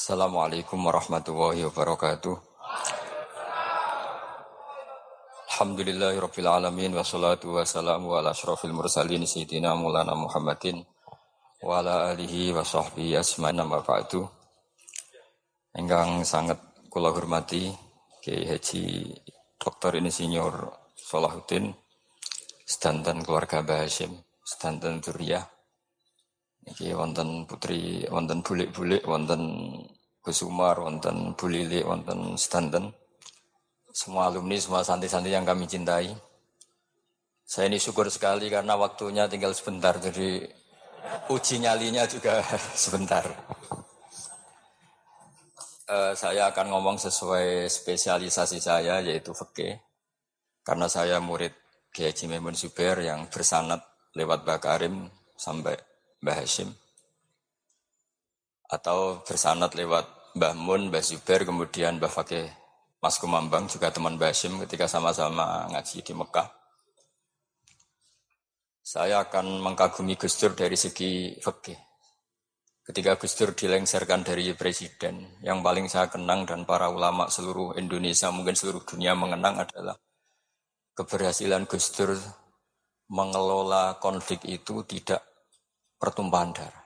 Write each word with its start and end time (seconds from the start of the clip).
Assalamualaikum 0.00 0.80
warahmatullahi 0.80 1.60
wabarakatuh. 1.68 2.32
Alhamdulillahirabbil 5.44 6.48
alamin 6.48 6.96
wassalatu 6.96 7.52
wassalamu 7.52 8.16
ala 8.16 8.32
asyrafil 8.32 8.72
mursalin 8.72 9.28
sayyidina 9.28 9.76
Maulana 9.76 10.16
Muhammadin 10.16 10.80
wa 11.60 11.84
ala 11.84 12.16
alihi 12.16 12.48
wa 12.56 12.64
sahbihi 12.64 13.12
nama 13.52 13.84
ba'du. 13.84 14.24
Enggang 15.76 16.24
sangat 16.24 16.56
kula 16.88 17.12
hormati 17.12 17.68
Kiai 18.24 18.48
Haji 18.48 19.04
Dr. 19.60 20.00
Insinyur 20.00 20.80
Salahuddin 20.96 21.76
sedanten 22.64 23.20
keluarga 23.20 23.60
Mbah 23.60 23.84
Hashim, 23.84 24.16
sedanten 24.48 25.04
Duriyah 25.04 25.59
Iki 26.70 26.94
wonten 26.94 27.50
putri, 27.50 28.06
wonten 28.06 28.46
bulik-bulik, 28.46 29.02
wonten 29.02 29.42
Gusumar, 30.20 30.78
wonten 30.78 31.34
Bulili, 31.34 31.82
wonten 31.82 32.38
Stanton. 32.38 32.92
Semua 33.90 34.30
alumni, 34.30 34.54
semua 34.60 34.86
santri-santri 34.86 35.34
yang 35.34 35.42
kami 35.42 35.66
cintai. 35.66 36.14
Saya 37.42 37.66
ini 37.66 37.82
syukur 37.82 38.06
sekali 38.06 38.46
karena 38.46 38.78
waktunya 38.78 39.26
tinggal 39.26 39.50
sebentar, 39.50 39.98
jadi 39.98 40.46
uji 41.26 41.58
nyalinya 41.58 42.06
juga 42.06 42.38
sebentar. 42.86 43.26
Uh, 45.90 46.14
saya 46.14 46.54
akan 46.54 46.70
ngomong 46.70 47.02
sesuai 47.02 47.66
spesialisasi 47.66 48.62
saya 48.62 49.02
yaitu 49.02 49.34
fikih. 49.34 49.74
Karena 50.62 50.86
saya 50.86 51.18
murid 51.18 51.50
Kiai 51.90 52.14
Zubair 52.54 53.02
yang 53.02 53.26
bersanat 53.26 53.82
lewat 54.14 54.46
Bakarim 54.46 55.10
sampai 55.34 55.89
Mbah 56.20 56.36
Hashim 56.36 56.68
atau 58.70 59.24
bersanat 59.26 59.74
lewat 59.74 60.36
Mbah 60.36 60.54
Mun, 60.54 60.92
Mbah 60.92 61.02
Zubair, 61.02 61.42
kemudian 61.42 61.98
Mbah 61.98 62.12
Fakih 62.12 62.46
Mas 63.00 63.16
Kumambang 63.16 63.64
juga 63.66 63.88
teman 63.88 64.20
Mbah 64.20 64.30
Hashim 64.30 64.60
ketika 64.62 64.84
sama-sama 64.84 65.64
ngaji 65.72 66.04
di 66.04 66.12
Mekah. 66.12 66.48
Saya 68.84 69.24
akan 69.24 69.64
mengkagumi 69.64 70.20
Gus 70.20 70.36
Dur 70.36 70.52
dari 70.52 70.76
segi 70.76 71.38
fikih. 71.40 71.78
Ketika 72.84 73.16
Gus 73.16 73.38
Dur 73.38 73.54
dilengserkan 73.54 74.26
dari 74.26 74.50
presiden, 74.52 75.40
yang 75.46 75.62
paling 75.62 75.86
saya 75.86 76.10
kenang 76.10 76.42
dan 76.42 76.66
para 76.66 76.90
ulama 76.90 77.30
seluruh 77.30 77.78
Indonesia, 77.78 78.34
mungkin 78.34 78.58
seluruh 78.58 78.82
dunia 78.82 79.14
mengenang 79.14 79.62
adalah 79.62 79.94
keberhasilan 80.98 81.70
Gus 81.70 81.86
Dur 81.94 82.18
mengelola 83.08 83.96
konflik 84.02 84.42
itu 84.44 84.82
tidak 84.84 85.29
pertumpahan 86.00 86.56
darah. 86.56 86.84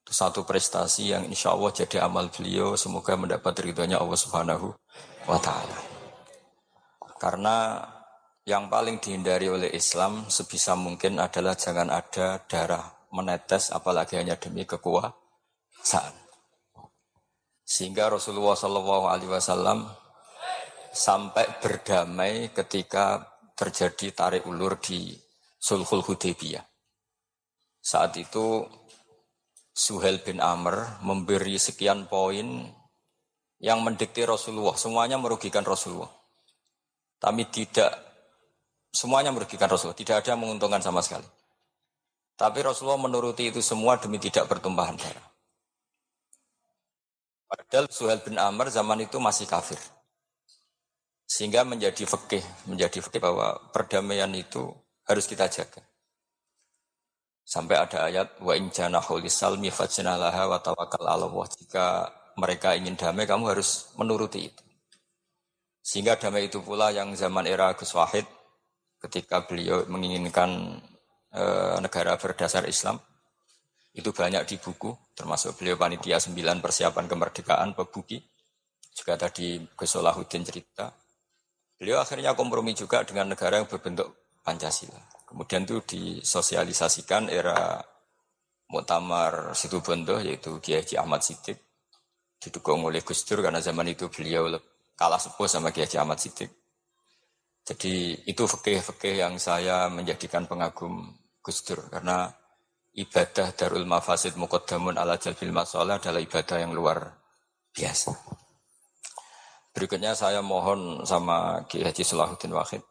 Itu 0.00 0.16
satu 0.16 0.48
prestasi 0.48 1.12
yang 1.12 1.28
insya 1.28 1.52
Allah 1.52 1.70
jadi 1.76 2.02
amal 2.02 2.32
beliau. 2.32 2.74
Semoga 2.74 3.14
mendapat 3.14 3.52
ridhonya 3.60 4.00
Allah 4.00 4.16
Subhanahu 4.16 4.72
wa 5.28 5.38
Ta'ala. 5.38 5.78
Karena 7.20 7.84
yang 8.48 8.72
paling 8.72 8.96
dihindari 8.98 9.52
oleh 9.52 9.68
Islam 9.76 10.26
sebisa 10.32 10.72
mungkin 10.72 11.20
adalah 11.20 11.52
jangan 11.52 11.92
ada 11.92 12.40
darah 12.48 12.88
menetes 13.12 13.68
apalagi 13.70 14.16
hanya 14.16 14.40
demi 14.40 14.64
kekuasaan. 14.64 16.14
Sehingga 17.62 18.10
Rasulullah 18.10 18.58
Wasallam 18.58 19.86
sampai 20.90 21.62
berdamai 21.62 22.50
ketika 22.50 23.22
terjadi 23.54 24.10
tarik 24.10 24.42
ulur 24.48 24.80
di 24.80 25.14
Sulhul 25.60 26.02
Hudaybiyah. 26.02 26.69
Saat 27.90 28.14
itu 28.22 28.62
Suhel 29.74 30.22
bin 30.22 30.38
Amr 30.38 31.02
memberi 31.02 31.58
sekian 31.58 32.06
poin 32.06 32.70
yang 33.58 33.82
mendikte 33.82 34.22
Rasulullah. 34.22 34.78
Semuanya 34.78 35.18
merugikan 35.18 35.66
Rasulullah. 35.66 36.06
Tapi 37.18 37.50
tidak, 37.50 37.90
semuanya 38.94 39.34
merugikan 39.34 39.66
Rasulullah. 39.66 39.98
Tidak 39.98 40.22
ada 40.22 40.28
yang 40.30 40.38
menguntungkan 40.46 40.78
sama 40.78 41.02
sekali. 41.02 41.26
Tapi 42.38 42.62
Rasulullah 42.62 43.02
menuruti 43.02 43.50
itu 43.50 43.58
semua 43.58 43.98
demi 43.98 44.22
tidak 44.22 44.46
bertumpahan 44.46 44.94
darah. 44.94 45.26
Padahal 47.50 47.90
Suhel 47.90 48.22
bin 48.22 48.38
Amr 48.38 48.70
zaman 48.70 49.02
itu 49.02 49.18
masih 49.18 49.50
kafir. 49.50 49.82
Sehingga 51.26 51.66
menjadi 51.66 52.06
fikih, 52.06 52.70
menjadi 52.70 53.02
fikih 53.02 53.18
bahwa 53.18 53.58
perdamaian 53.74 54.30
itu 54.30 54.70
harus 55.10 55.26
kita 55.26 55.50
jaga. 55.50 55.89
Sampai 57.50 57.82
ada 57.82 58.06
ayat 58.06 58.38
wa 58.38 58.54
in 58.54 58.70
janahu 58.70 59.18
lisalmi 59.18 59.74
fajnalaha 59.74 60.46
wa 60.46 60.62
tawakkal 60.62 61.02
Allah. 61.02 61.34
Jika 61.50 62.06
mereka 62.38 62.78
ingin 62.78 62.94
damai 62.94 63.26
kamu 63.26 63.50
harus 63.50 63.90
menuruti 63.98 64.46
itu. 64.46 64.62
Sehingga 65.82 66.14
damai 66.14 66.46
itu 66.46 66.62
pula 66.62 66.94
yang 66.94 67.10
zaman 67.18 67.50
era 67.50 67.74
Gus 67.74 67.90
Wahid 67.98 68.22
ketika 69.02 69.42
beliau 69.50 69.82
menginginkan 69.90 70.78
e, 71.34 71.42
negara 71.82 72.14
berdasar 72.14 72.68
Islam 72.70 73.00
itu 73.90 74.14
banyak 74.14 74.46
di 74.46 74.56
buku 74.60 74.94
termasuk 75.18 75.58
beliau 75.58 75.74
panitia 75.74 76.22
9 76.22 76.36
persiapan 76.62 77.10
kemerdekaan 77.10 77.74
Pebuki 77.74 78.22
juga 78.94 79.18
tadi 79.18 79.58
Gus 79.74 79.90
Solahuddin 79.90 80.46
cerita 80.46 80.94
beliau 81.74 81.98
akhirnya 81.98 82.36
kompromi 82.38 82.76
juga 82.76 83.02
dengan 83.02 83.34
negara 83.34 83.58
yang 83.58 83.66
berbentuk 83.66 84.38
Pancasila 84.44 85.00
Kemudian 85.30 85.62
itu 85.62 85.78
disosialisasikan 85.86 87.30
era 87.30 87.78
Muktamar 88.66 89.54
Situbondo 89.54 90.18
yaitu 90.18 90.58
Kiai 90.58 90.82
Haji 90.82 90.98
Ahmad 90.98 91.22
Siddiq 91.22 91.54
didukung 92.42 92.82
oleh 92.82 93.06
Gus 93.06 93.22
Dur 93.22 93.46
karena 93.46 93.62
zaman 93.62 93.86
itu 93.94 94.10
beliau 94.10 94.50
kalah 94.98 95.22
sepuh 95.22 95.46
sama 95.46 95.70
Kiai 95.70 95.86
Haji 95.86 96.02
Ahmad 96.02 96.18
Siddiq. 96.18 96.50
Jadi 97.62 98.26
itu 98.26 98.42
fikih-fikih 98.42 99.22
yang 99.22 99.38
saya 99.38 99.86
menjadikan 99.86 100.50
pengagum 100.50 101.14
Gus 101.38 101.62
Dur 101.62 101.78
karena 101.86 102.26
ibadah 102.98 103.54
Darul 103.54 103.86
Mafasid 103.86 104.34
Muqaddamun 104.34 104.98
ala 104.98 105.14
Jalbil 105.14 105.54
Masalah 105.54 106.02
adalah 106.02 106.18
ibadah 106.18 106.58
yang 106.58 106.74
luar 106.74 107.06
biasa. 107.70 108.10
Berikutnya 109.70 110.18
saya 110.18 110.42
mohon 110.42 111.06
sama 111.06 111.62
Kiai 111.70 111.86
Haji 111.86 112.02
Salahuddin 112.02 112.50
Wahid 112.50 112.82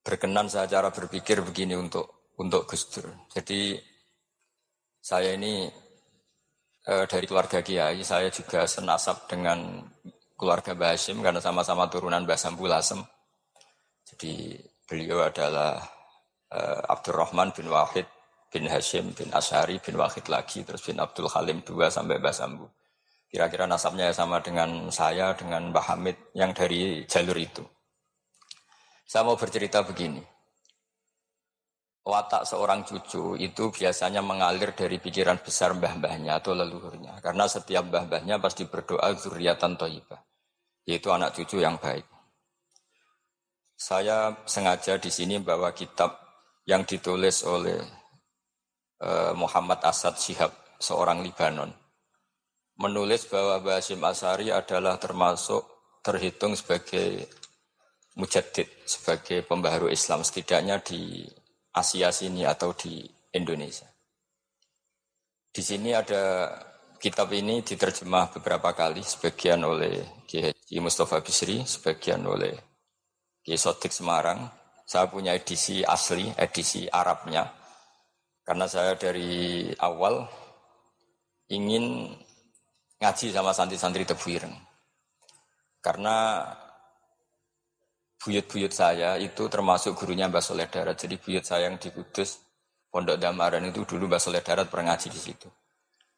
berkenan 0.00 0.48
saya 0.48 0.66
cara 0.66 0.88
berpikir 0.88 1.44
begini 1.44 1.76
untuk 1.76 2.32
untuk 2.40 2.64
Gus 2.64 2.88
Dur. 2.88 3.12
Jadi 3.28 3.76
saya 5.00 5.36
ini 5.36 5.68
e, 6.84 6.94
dari 7.04 7.26
keluarga 7.28 7.60
Kiai, 7.60 8.00
saya 8.00 8.32
juga 8.32 8.64
senasab 8.64 9.28
dengan 9.28 9.84
keluarga 10.36 10.72
Mbah 10.72 10.96
Hashim 10.96 11.20
karena 11.20 11.40
sama-sama 11.40 11.88
turunan 11.92 12.24
Mbah 12.24 12.40
Sambulasem. 12.40 13.04
Jadi 14.08 14.56
beliau 14.88 15.20
adalah 15.20 15.84
e, 16.48 16.60
Abdurrahman 16.88 17.52
bin 17.52 17.68
Wahid 17.68 18.08
bin 18.48 18.66
Hashim 18.66 19.12
bin 19.12 19.28
Ashari 19.36 19.78
bin 19.78 20.00
Wahid 20.00 20.26
lagi 20.32 20.64
terus 20.64 20.80
bin 20.82 20.96
Abdul 20.96 21.28
Halim 21.28 21.60
dua 21.60 21.92
sampai 21.92 22.16
Mbah 22.16 22.34
Sambu. 22.34 22.66
Kira-kira 23.30 23.68
nasabnya 23.68 24.10
sama 24.10 24.42
dengan 24.42 24.90
saya 24.90 25.36
dengan 25.38 25.70
Mbah 25.70 25.86
Hamid 25.94 26.34
yang 26.34 26.50
dari 26.50 27.06
jalur 27.06 27.38
itu. 27.38 27.62
Saya 29.10 29.26
mau 29.26 29.34
bercerita 29.34 29.82
begini. 29.82 30.22
Watak 32.06 32.46
seorang 32.46 32.86
cucu 32.86 33.34
itu 33.42 33.74
biasanya 33.74 34.22
mengalir 34.22 34.70
dari 34.70 35.02
pikiran 35.02 35.42
besar 35.42 35.74
mbah-mbahnya 35.74 36.38
atau 36.38 36.54
leluhurnya. 36.54 37.18
Karena 37.18 37.50
setiap 37.50 37.90
mbah-mbahnya 37.90 38.38
pasti 38.38 38.70
berdoa 38.70 39.10
zuriatan 39.18 39.74
toibah. 39.74 40.22
Yaitu 40.86 41.10
anak 41.10 41.34
cucu 41.34 41.58
yang 41.58 41.74
baik. 41.82 42.06
Saya 43.74 44.30
sengaja 44.46 44.94
di 45.02 45.10
sini 45.10 45.42
bawa 45.42 45.74
kitab 45.74 46.14
yang 46.70 46.86
ditulis 46.86 47.42
oleh 47.42 47.82
uh, 49.02 49.34
Muhammad 49.34 49.82
Asad 49.82 50.22
Syihab, 50.22 50.54
seorang 50.78 51.26
Libanon. 51.26 51.74
Menulis 52.78 53.26
bahwa 53.26 53.58
Basim 53.58 53.98
Asari 54.06 54.54
adalah 54.54 55.02
termasuk 55.02 55.66
terhitung 55.98 56.54
sebagai 56.54 57.26
mujaddid 58.18 58.66
sebagai 58.88 59.46
pembaharu 59.46 59.86
Islam 59.92 60.26
setidaknya 60.26 60.82
di 60.82 61.26
Asia 61.70 62.10
sini 62.10 62.42
atau 62.42 62.74
di 62.74 63.06
Indonesia. 63.30 63.86
Di 65.50 65.62
sini 65.62 65.94
ada 65.94 66.50
kitab 66.98 67.30
ini 67.34 67.62
diterjemah 67.62 68.34
beberapa 68.38 68.70
kali, 68.74 69.02
sebagian 69.02 69.62
oleh 69.62 70.22
Kiai 70.26 70.54
Mustafa 70.78 71.22
Bisri, 71.22 71.62
sebagian 71.66 72.22
oleh 72.26 72.54
Kiai 73.42 73.58
Sodik 73.58 73.90
Semarang. 73.90 74.46
Saya 74.86 75.06
punya 75.06 75.34
edisi 75.34 75.86
asli, 75.86 76.30
edisi 76.34 76.90
Arabnya. 76.90 77.46
Karena 78.42 78.66
saya 78.66 78.98
dari 78.98 79.70
awal 79.78 80.26
ingin 81.50 82.10
ngaji 82.98 83.30
sama 83.30 83.54
santri-santri 83.54 84.02
Tebuireng. 84.02 84.54
Karena 85.78 86.42
buyut-buyut 88.20 88.70
saya 88.70 89.16
itu 89.16 89.48
termasuk 89.48 89.96
gurunya 89.96 90.28
Mbak 90.28 90.44
Soleh 90.44 90.68
Darat. 90.68 91.00
Jadi 91.00 91.16
buyut 91.16 91.42
saya 91.42 91.72
yang 91.72 91.80
di 91.80 91.88
Kudus, 91.88 92.36
Pondok 92.92 93.16
Damaran 93.16 93.64
itu 93.64 93.88
dulu 93.88 94.06
Mbak 94.06 94.20
Soleh 94.20 94.44
Darat 94.44 94.68
pernah 94.68 94.92
ngaji 94.92 95.08
di 95.08 95.20
situ. 95.20 95.48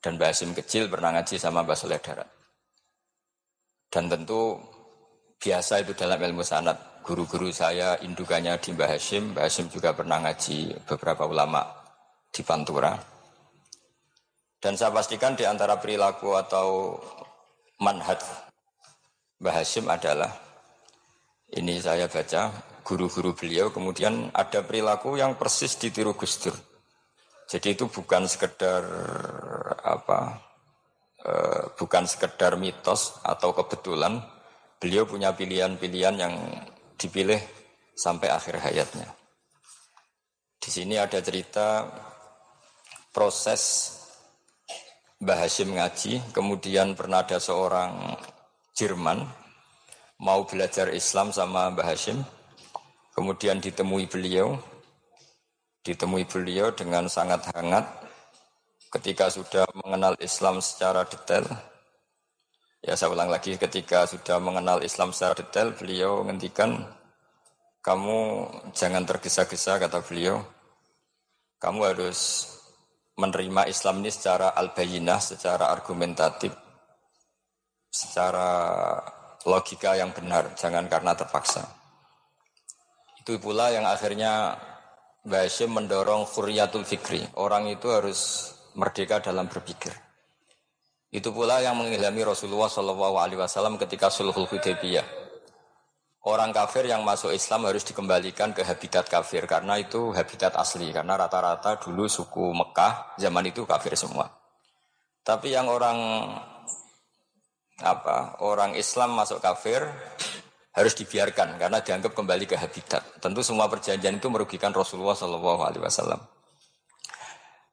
Dan 0.02 0.19
Mbah 0.19 0.34
Hasim 0.34 0.50
kecil 0.50 0.90
pernah 0.90 1.14
ngaji 1.14 1.38
sama 1.38 1.62
Mbah 1.62 1.78
Soleh 1.78 2.02
Darat. 2.02 2.26
Dan 3.87 4.10
tentu 4.10 4.58
biasa 5.38 5.87
itu 5.87 5.94
dalam 5.94 6.19
ilmu 6.19 6.43
sanat. 6.43 7.06
Guru-guru 7.06 7.50
saya 7.54 7.99
indukannya 8.02 8.58
di 8.58 8.75
Mbah 8.75 8.99
Hashim. 8.99 9.31
Mbah 9.31 9.46
Hashim 9.46 9.70
juga 9.70 9.94
pernah 9.94 10.19
ngaji 10.22 10.87
beberapa 10.87 11.26
ulama 11.26 11.62
di 12.34 12.43
Pantura. 12.43 12.99
Dan 14.58 14.78
saya 14.78 14.94
pastikan 14.94 15.34
di 15.34 15.43
antara 15.43 15.78
perilaku 15.78 16.34
atau 16.34 16.99
manhaj 17.82 18.22
Mbah 19.43 19.54
Hashim 19.54 19.87
adalah 19.90 20.31
ini 21.52 21.76
saya 21.81 22.08
baca 22.08 22.49
guru-guru 22.81 23.37
beliau 23.37 23.69
kemudian 23.69 24.32
ada 24.32 24.64
perilaku 24.64 25.20
yang 25.20 25.37
persis 25.37 25.76
ditiru 25.76 26.16
Gus 26.16 26.40
Dur. 26.40 26.56
Jadi 27.46 27.76
itu 27.76 27.84
bukan 27.93 28.25
sekedar 28.25 28.82
apa 29.84 30.40
eh, 31.20 31.62
bukan 31.76 32.08
sekedar 32.08 32.56
mitos 32.56 33.20
atau 33.20 33.52
kebetulan 33.52 34.16
beliau 34.81 35.04
punya 35.04 35.37
pilihan-pilihan 35.37 36.16
yang 36.16 36.34
dipilih 36.96 37.38
sampai 37.93 38.32
akhir 38.32 38.58
hayatnya. 38.58 39.12
Di 40.56 40.70
sini 40.70 40.96
ada 40.96 41.20
cerita 41.20 41.87
proses 43.12 43.93
Mbah 45.22 45.38
Hashim 45.38 45.78
ngaji, 45.78 46.34
kemudian 46.34 46.99
pernah 46.99 47.22
ada 47.22 47.38
seorang 47.38 48.19
Jerman 48.75 49.42
mau 50.23 50.47
belajar 50.47 50.87
Islam 50.95 51.35
sama 51.35 51.67
Mbah 51.75 51.83
Hashim, 51.83 52.23
kemudian 53.11 53.59
ditemui 53.59 54.07
beliau, 54.07 54.55
ditemui 55.83 56.23
beliau 56.31 56.71
dengan 56.71 57.11
sangat 57.11 57.51
hangat 57.51 57.83
ketika 58.95 59.27
sudah 59.27 59.67
mengenal 59.83 60.15
Islam 60.23 60.63
secara 60.63 61.03
detail. 61.11 61.43
Ya 62.87 62.95
saya 62.95 63.11
ulang 63.11 63.35
lagi, 63.35 63.59
ketika 63.59 64.07
sudah 64.07 64.39
mengenal 64.39 64.83
Islam 64.87 65.11
secara 65.11 65.35
detail, 65.35 65.75
beliau 65.75 66.23
menghentikan, 66.23 66.87
kamu 67.83 68.47
jangan 68.79 69.03
tergesa-gesa, 69.03 69.83
kata 69.83 70.07
beliau. 70.07 70.43
Kamu 71.63 71.83
harus 71.83 72.47
menerima 73.19 73.71
Islam 73.71 74.03
ini 74.03 74.11
secara 74.11 74.55
al-bayinah, 74.55 75.19
secara 75.23 75.71
argumentatif, 75.71 76.51
secara 77.87 78.51
logika 79.47 79.99
yang 79.99 80.15
benar, 80.15 80.55
jangan 80.55 80.87
karena 80.87 81.12
terpaksa. 81.15 81.67
Itu 83.23 83.39
pula 83.39 83.71
yang 83.71 83.87
akhirnya 83.87 84.59
Mbak 85.23 85.43
Hashim 85.47 85.71
mendorong 85.71 86.27
khuriyatul 86.27 86.83
fikri. 86.83 87.23
Orang 87.39 87.71
itu 87.71 87.87
harus 87.87 88.50
merdeka 88.75 89.23
dalam 89.23 89.47
berpikir. 89.47 89.94
Itu 91.12 91.31
pula 91.31 91.62
yang 91.62 91.79
mengilhami 91.79 92.27
Rasulullah 92.27 92.67
Wasallam 92.67 93.79
ketika 93.79 94.11
sulhul 94.11 94.49
Hudaybiyah. 94.50 95.23
Orang 96.23 96.55
kafir 96.55 96.87
yang 96.87 97.03
masuk 97.03 97.35
Islam 97.35 97.67
harus 97.67 97.83
dikembalikan 97.83 98.55
ke 98.55 98.62
habitat 98.62 99.11
kafir 99.11 99.43
karena 99.47 99.75
itu 99.79 100.15
habitat 100.15 100.55
asli 100.55 100.95
karena 100.95 101.19
rata-rata 101.19 101.83
dulu 101.83 102.06
suku 102.06 102.55
Mekah 102.55 103.19
zaman 103.19 103.50
itu 103.50 103.67
kafir 103.67 103.99
semua. 103.99 104.31
Tapi 105.23 105.55
yang 105.55 105.67
orang 105.67 105.99
apa 107.84 108.40
orang 108.43 108.79
Islam 108.79 109.14
masuk 109.19 109.43
kafir 109.43 109.84
harus 110.73 110.94
dibiarkan 110.96 111.61
karena 111.61 111.84
dianggap 111.84 112.17
kembali 112.17 112.49
ke 112.49 112.56
habitat. 112.56 113.20
Tentu 113.20 113.44
semua 113.44 113.69
perjanjian 113.69 114.17
itu 114.17 114.26
merugikan 114.32 114.73
Rasulullah 114.73 115.19
Shallallahu 115.19 115.62
Alaihi 115.62 115.84
Wasallam. 115.84 116.20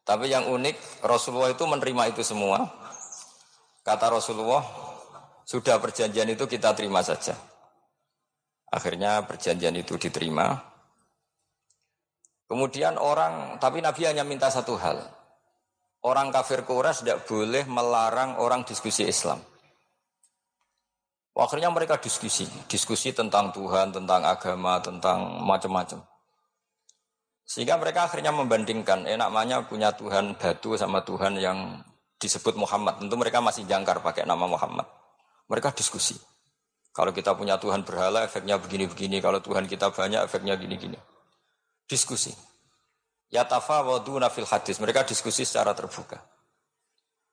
Tapi 0.04 0.26
yang 0.28 0.50
unik 0.50 1.06
Rasulullah 1.06 1.54
itu 1.54 1.64
menerima 1.70 2.12
itu 2.12 2.26
semua 2.26 2.66
Kata 3.90 4.06
Rasulullah, 4.12 4.62
sudah 5.48 5.82
perjanjian 5.82 6.30
itu 6.30 6.46
kita 6.46 6.78
terima 6.78 7.02
saja. 7.02 7.34
Akhirnya 8.70 9.26
perjanjian 9.26 9.74
itu 9.82 9.98
diterima. 9.98 10.54
Kemudian 12.46 13.02
orang, 13.02 13.58
tapi 13.58 13.82
Nabi 13.82 14.06
hanya 14.06 14.22
minta 14.22 14.54
satu 14.54 14.78
hal. 14.78 15.02
Orang 16.06 16.30
kafir 16.30 16.70
Quraisy 16.70 17.02
tidak 17.02 17.26
boleh 17.26 17.66
melarang 17.66 18.38
orang 18.38 18.62
diskusi 18.62 19.10
Islam. 19.10 19.42
Akhirnya 21.40 21.72
mereka 21.72 21.96
diskusi, 21.96 22.44
diskusi 22.68 23.16
tentang 23.16 23.56
Tuhan, 23.56 23.96
tentang 23.96 24.22
agama, 24.28 24.84
tentang 24.84 25.40
macam-macam. 25.48 26.04
Sehingga 27.50 27.82
mereka 27.82 28.06
akhirnya 28.06 28.30
membandingkan, 28.30 29.10
enaknya 29.10 29.66
punya 29.66 29.90
Tuhan 29.96 30.38
batu 30.38 30.78
sama 30.78 31.02
Tuhan 31.02 31.42
yang 31.42 31.82
disebut 32.22 32.54
Muhammad. 32.54 33.02
Tentu 33.02 33.18
mereka 33.18 33.42
masih 33.42 33.66
jangkar 33.66 34.06
pakai 34.06 34.28
nama 34.30 34.46
Muhammad. 34.46 34.86
Mereka 35.50 35.74
diskusi. 35.74 36.14
Kalau 36.94 37.10
kita 37.10 37.34
punya 37.34 37.58
Tuhan 37.58 37.82
berhala, 37.82 38.28
efeknya 38.28 38.62
begini-begini. 38.62 39.18
Kalau 39.18 39.42
Tuhan 39.42 39.66
kita 39.66 39.90
banyak, 39.90 40.30
efeknya 40.30 40.54
gini-gini. 40.62 41.00
Diskusi. 41.90 42.36
Yatafa 43.34 43.82
wadu 43.82 44.22
nafil 44.22 44.46
hadis. 44.46 44.78
Mereka 44.78 45.10
diskusi 45.10 45.42
secara 45.42 45.74
terbuka. 45.74 46.22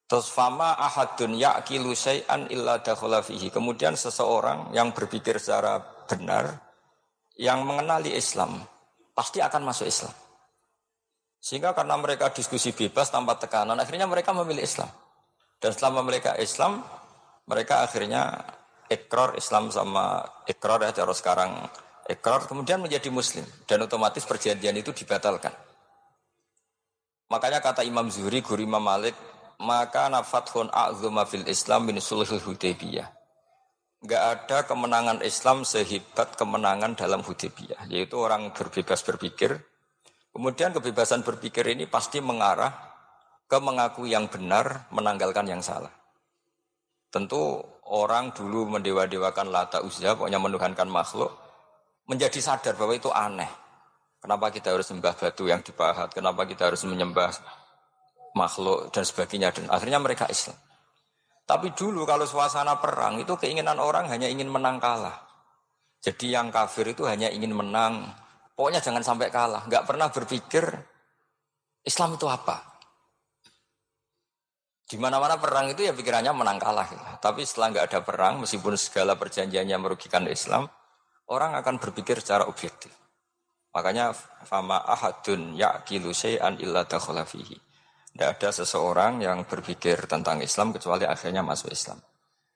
Terus 0.06 0.30
fama 0.30 0.78
ahadun 0.78 1.34
ya'kilu 1.34 1.90
syai'an 1.90 2.46
illa 2.46 2.78
dakhala 2.78 3.26
fihi. 3.26 3.50
Kemudian 3.50 3.98
seseorang 3.98 4.70
yang 4.70 4.94
berpikir 4.94 5.42
secara 5.42 5.82
benar, 6.06 6.62
yang 7.34 7.66
mengenali 7.66 8.14
Islam, 8.14 8.62
pasti 9.10 9.42
akan 9.42 9.66
masuk 9.66 9.90
Islam. 9.90 10.14
Sehingga 11.42 11.74
karena 11.74 11.98
mereka 11.98 12.30
diskusi 12.30 12.70
bebas 12.70 13.10
tanpa 13.10 13.34
tekanan, 13.34 13.78
akhirnya 13.82 14.06
mereka 14.06 14.30
memilih 14.30 14.62
Islam. 14.62 14.90
Dan 15.58 15.74
setelah 15.74 15.98
memilih 16.02 16.22
Islam, 16.38 16.86
mereka 17.50 17.82
akhirnya 17.82 18.46
ekor 18.86 19.34
Islam 19.34 19.74
sama 19.74 20.22
ekor 20.46 20.82
ya 20.82 20.94
terus 20.94 21.18
sekarang 21.18 21.66
ekor 22.06 22.46
kemudian 22.46 22.78
menjadi 22.78 23.10
Muslim 23.10 23.42
dan 23.66 23.82
otomatis 23.82 24.22
perjanjian 24.22 24.74
itu 24.78 24.94
dibatalkan. 24.94 25.50
Makanya 27.26 27.58
kata 27.58 27.82
Imam 27.82 28.06
Zuhri, 28.06 28.38
Guru 28.38 28.62
Imam 28.62 28.78
Malik, 28.78 29.18
maka 29.62 30.08
nafathun 30.12 30.68
a'zuma 30.72 31.24
fil 31.24 31.46
Islam 31.48 31.88
min 31.88 32.02
sulhul 32.02 32.40
Hudaybiyah. 32.40 33.08
Enggak 34.04 34.22
ada 34.22 34.58
kemenangan 34.68 35.18
Islam 35.24 35.64
sehebat 35.64 36.36
kemenangan 36.36 36.94
dalam 36.94 37.24
Hudaybiyah, 37.24 37.88
yaitu 37.88 38.20
orang 38.20 38.52
berbebas 38.52 39.00
berpikir, 39.02 39.56
Kemudian 40.36 40.68
kebebasan 40.68 41.24
berpikir 41.24 41.64
ini 41.64 41.88
pasti 41.88 42.20
mengarah 42.20 42.68
ke 43.48 43.56
mengaku 43.56 44.04
yang 44.04 44.28
benar, 44.28 44.84
menanggalkan 44.92 45.48
yang 45.48 45.64
salah. 45.64 45.88
Tentu 47.08 47.64
orang 47.88 48.36
dulu 48.36 48.68
mendewa-dewakan 48.68 49.48
lata 49.48 49.80
uzza, 49.80 50.12
pokoknya 50.12 50.36
menuhankan 50.36 50.92
makhluk, 50.92 51.32
menjadi 52.04 52.36
sadar 52.36 52.76
bahwa 52.76 52.92
itu 52.92 53.08
aneh. 53.08 53.48
Kenapa 54.20 54.52
kita 54.52 54.76
harus 54.76 54.92
sembah 54.92 55.16
batu 55.16 55.48
yang 55.48 55.64
dipahat? 55.64 56.12
Kenapa 56.12 56.44
kita 56.44 56.68
harus 56.68 56.84
menyembah 56.84 57.32
makhluk 58.36 58.92
dan 58.92 59.02
sebagainya? 59.08 59.50
Dan 59.56 59.72
akhirnya 59.72 59.96
mereka 59.96 60.28
Islam. 60.28 60.54
Tapi 61.48 61.72
dulu 61.72 62.04
kalau 62.04 62.28
suasana 62.28 62.76
perang 62.76 63.16
itu 63.18 63.32
keinginan 63.40 63.80
orang 63.80 64.12
hanya 64.12 64.28
ingin 64.28 64.52
menang 64.52 64.76
kalah. 64.76 65.24
Jadi 66.04 66.36
yang 66.36 66.52
kafir 66.52 66.92
itu 66.92 67.08
hanya 67.08 67.32
ingin 67.32 67.56
menang, 67.56 68.12
Pokoknya 68.56 68.80
jangan 68.80 69.04
sampai 69.04 69.28
kalah. 69.28 69.68
Nggak 69.68 69.84
pernah 69.84 70.08
berpikir 70.08 70.64
Islam 71.84 72.16
itu 72.16 72.24
apa. 72.24 72.80
Di 74.88 74.96
mana-mana 74.96 75.36
perang 75.36 75.68
itu 75.68 75.84
ya 75.84 75.92
pikirannya 75.92 76.32
menang 76.32 76.56
kalah. 76.56 76.88
Tapi 77.20 77.44
setelah 77.44 77.76
nggak 77.76 77.86
ada 77.92 78.00
perang, 78.00 78.40
meskipun 78.40 78.72
segala 78.80 79.12
perjanjiannya 79.20 79.76
merugikan 79.76 80.24
Islam, 80.24 80.64
orang 81.28 81.52
akan 81.60 81.76
berpikir 81.76 82.16
secara 82.24 82.48
objektif. 82.48 82.96
Makanya 83.76 84.16
fama 84.48 84.80
ahadun 84.88 85.52
yaqilu 85.52 86.16
syai'an 86.16 86.56
illa 86.56 86.88
dakhala. 86.88 87.28
Tidak 88.16 88.32
ada 88.32 88.48
seseorang 88.48 89.20
yang 89.20 89.44
berpikir 89.44 90.08
tentang 90.08 90.40
Islam 90.40 90.72
kecuali 90.72 91.04
akhirnya 91.04 91.44
masuk 91.44 91.68
Islam. 91.68 92.00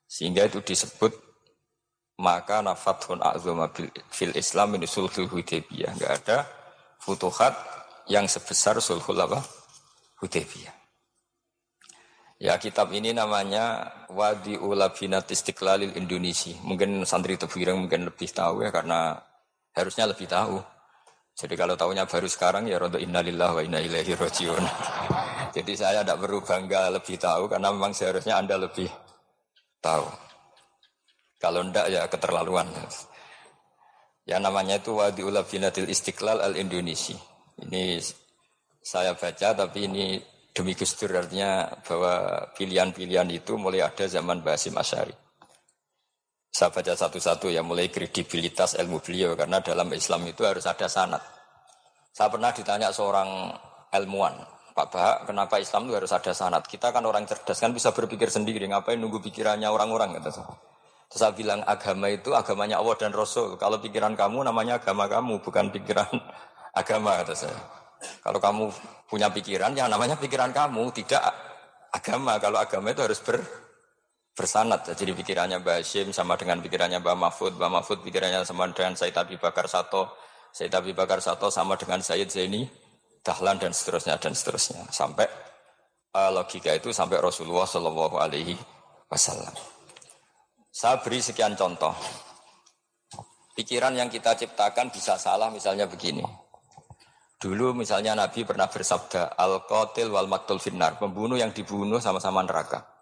Sehingga 0.08 0.48
itu 0.48 0.64
disebut 0.64 1.12
maka 2.16 2.64
nafathun 2.64 3.20
a'zuma 3.20 3.68
fil 4.08 4.32
Islam 4.32 4.80
ini 4.80 4.88
sulhul 4.88 5.28
Hudaybiyah. 5.28 5.92
Enggak 6.00 6.12
ada 6.24 6.48
futuhat 6.96 7.52
yang 8.08 8.24
sebesar 8.24 8.80
sulhul 8.80 9.20
apa? 9.20 9.44
Hudaybiyah. 10.24 10.72
Ya 12.40 12.56
kitab 12.56 12.88
ini 12.96 13.12
namanya 13.12 13.84
Wadi 14.08 14.56
Ulabinat 14.56 15.28
Istiqlalil 15.28 15.92
Indonesia. 15.92 16.56
Mungkin 16.64 17.04
santri 17.04 17.36
Tebireng 17.36 17.84
mungkin 17.84 18.08
lebih 18.08 18.32
tahu 18.32 18.64
ya 18.64 18.72
karena 18.72 19.12
harusnya 19.76 20.08
lebih 20.08 20.24
tahu. 20.24 20.56
Jadi 21.36 21.52
kalau 21.52 21.76
tahunya 21.76 22.08
baru 22.08 22.28
sekarang 22.32 22.64
ya 22.64 22.80
rodo 22.80 22.96
innalillah 22.96 23.52
wa 23.52 23.60
inna 23.60 23.84
ilaihi 23.84 24.16
rojiun. 24.16 24.64
Jadi 25.50 25.72
saya 25.74 26.06
tidak 26.06 26.22
perlu 26.22 26.38
bangga 26.42 26.94
lebih 26.94 27.18
tahu 27.18 27.50
karena 27.50 27.74
memang 27.74 27.90
seharusnya 27.90 28.38
Anda 28.38 28.54
lebih 28.58 28.86
tahu. 29.82 30.06
Kalau 31.40 31.60
ndak 31.66 31.86
ya 31.90 32.06
keterlaluan. 32.06 32.68
Ya 34.28 34.38
namanya 34.38 34.78
itu 34.78 34.94
Wadi 34.94 35.26
Ulabinatil 35.26 35.90
Istiqlal 35.90 36.38
Al 36.38 36.54
Indonesia. 36.54 37.18
Ini 37.60 37.98
saya 38.78 39.16
baca 39.18 39.48
tapi 39.56 39.90
ini 39.90 40.22
demi 40.54 40.76
Gus 40.76 40.94
Dur 40.94 41.16
artinya 41.18 41.66
bahwa 41.82 42.46
pilihan-pilihan 42.54 43.28
itu 43.32 43.56
mulai 43.56 43.82
ada 43.82 44.06
zaman 44.06 44.44
Basim 44.44 44.76
Asyari. 44.76 45.14
Saya 46.50 46.74
baca 46.74 46.92
satu-satu 46.94 47.46
ya 47.48 47.62
mulai 47.62 47.88
kredibilitas 47.88 48.74
ilmu 48.74 48.98
beliau 49.00 49.38
karena 49.38 49.62
dalam 49.62 49.86
Islam 49.94 50.26
itu 50.26 50.42
harus 50.42 50.66
ada 50.66 50.90
sanat. 50.90 51.22
Saya 52.10 52.26
pernah 52.26 52.50
ditanya 52.50 52.90
seorang 52.90 53.54
ilmuwan, 53.94 54.34
Pak 54.70 54.86
Bahak, 54.94 55.16
kenapa 55.26 55.58
Islam 55.58 55.90
itu 55.90 55.94
harus 55.98 56.12
ada 56.14 56.30
sanat? 56.30 56.64
Kita 56.64 56.94
kan 56.94 57.02
orang 57.02 57.26
cerdas 57.26 57.58
kan 57.58 57.74
bisa 57.74 57.90
berpikir 57.90 58.30
sendiri, 58.30 58.64
ngapain 58.70 58.96
nunggu 58.96 59.18
pikirannya 59.18 59.66
orang-orang 59.66 60.18
gitu. 60.22 60.40
Terus 61.10 61.20
saya 61.26 61.34
bilang 61.34 61.66
agama 61.66 62.06
itu 62.06 62.30
agamanya 62.30 62.78
Allah 62.78 62.94
dan 62.94 63.10
Rasul. 63.10 63.58
Kalau 63.58 63.82
pikiran 63.82 64.14
kamu 64.14 64.46
namanya 64.46 64.78
agama 64.78 65.10
kamu, 65.10 65.42
bukan 65.42 65.74
pikiran 65.74 66.06
agama 66.80 67.18
kata 67.18 67.34
saya. 67.34 67.58
Kalau 68.22 68.38
kamu 68.38 68.70
punya 69.10 69.28
pikiran, 69.28 69.74
yang 69.74 69.90
namanya 69.90 70.14
pikiran 70.14 70.54
kamu, 70.54 70.94
tidak 70.94 71.20
agama. 71.90 72.38
Kalau 72.38 72.62
agama 72.62 72.94
itu 72.94 73.02
harus 73.02 73.18
ber, 73.20 73.42
bersanat. 74.38 74.86
Jadi 74.94 75.12
pikirannya 75.12 75.60
Mbak 75.60 75.76
Hashim 75.82 76.08
sama 76.14 76.38
dengan 76.38 76.62
pikirannya 76.62 77.02
Mbak 77.02 77.16
Mahfud, 77.18 77.52
Mbak 77.58 77.70
Mahfud 77.74 77.98
pikirannya 78.06 78.46
sama 78.46 78.70
dengan 78.70 78.94
Said 78.94 79.12
Abi 79.18 79.36
Bakar 79.36 79.66
Sato, 79.66 80.14
Said 80.54 80.72
Abi 80.72 80.94
Bakar 80.94 81.18
Sato 81.20 81.50
sama 81.50 81.76
dengan 81.76 82.00
Sayyid 82.00 82.30
Zaini, 82.30 82.64
Dahlan 83.20 83.60
dan 83.60 83.72
seterusnya 83.76 84.16
dan 84.16 84.32
seterusnya 84.32 84.88
sampai 84.88 85.28
uh, 86.16 86.30
logika 86.32 86.72
itu 86.72 86.88
sampai 86.90 87.20
Rasulullah 87.20 87.68
Shallallahu 87.68 88.16
Alaihi 88.16 88.56
Wasallam. 89.12 89.52
Saya 90.72 91.02
beri 91.04 91.20
sekian 91.20 91.52
contoh. 91.58 91.92
Pikiran 93.52 93.92
yang 93.92 94.08
kita 94.08 94.38
ciptakan 94.38 94.88
bisa 94.88 95.20
salah 95.20 95.52
misalnya 95.52 95.84
begini. 95.84 96.24
Dulu 97.40 97.76
misalnya 97.76 98.16
Nabi 98.16 98.44
pernah 98.44 98.68
bersabda, 98.68 99.36
Al-Qatil 99.36 100.08
wal 100.12 100.28
Maktul 100.28 100.60
Finnar, 100.60 100.96
pembunuh 100.96 101.36
yang 101.36 101.52
dibunuh 101.52 102.00
sama-sama 102.00 102.40
neraka. 102.44 103.00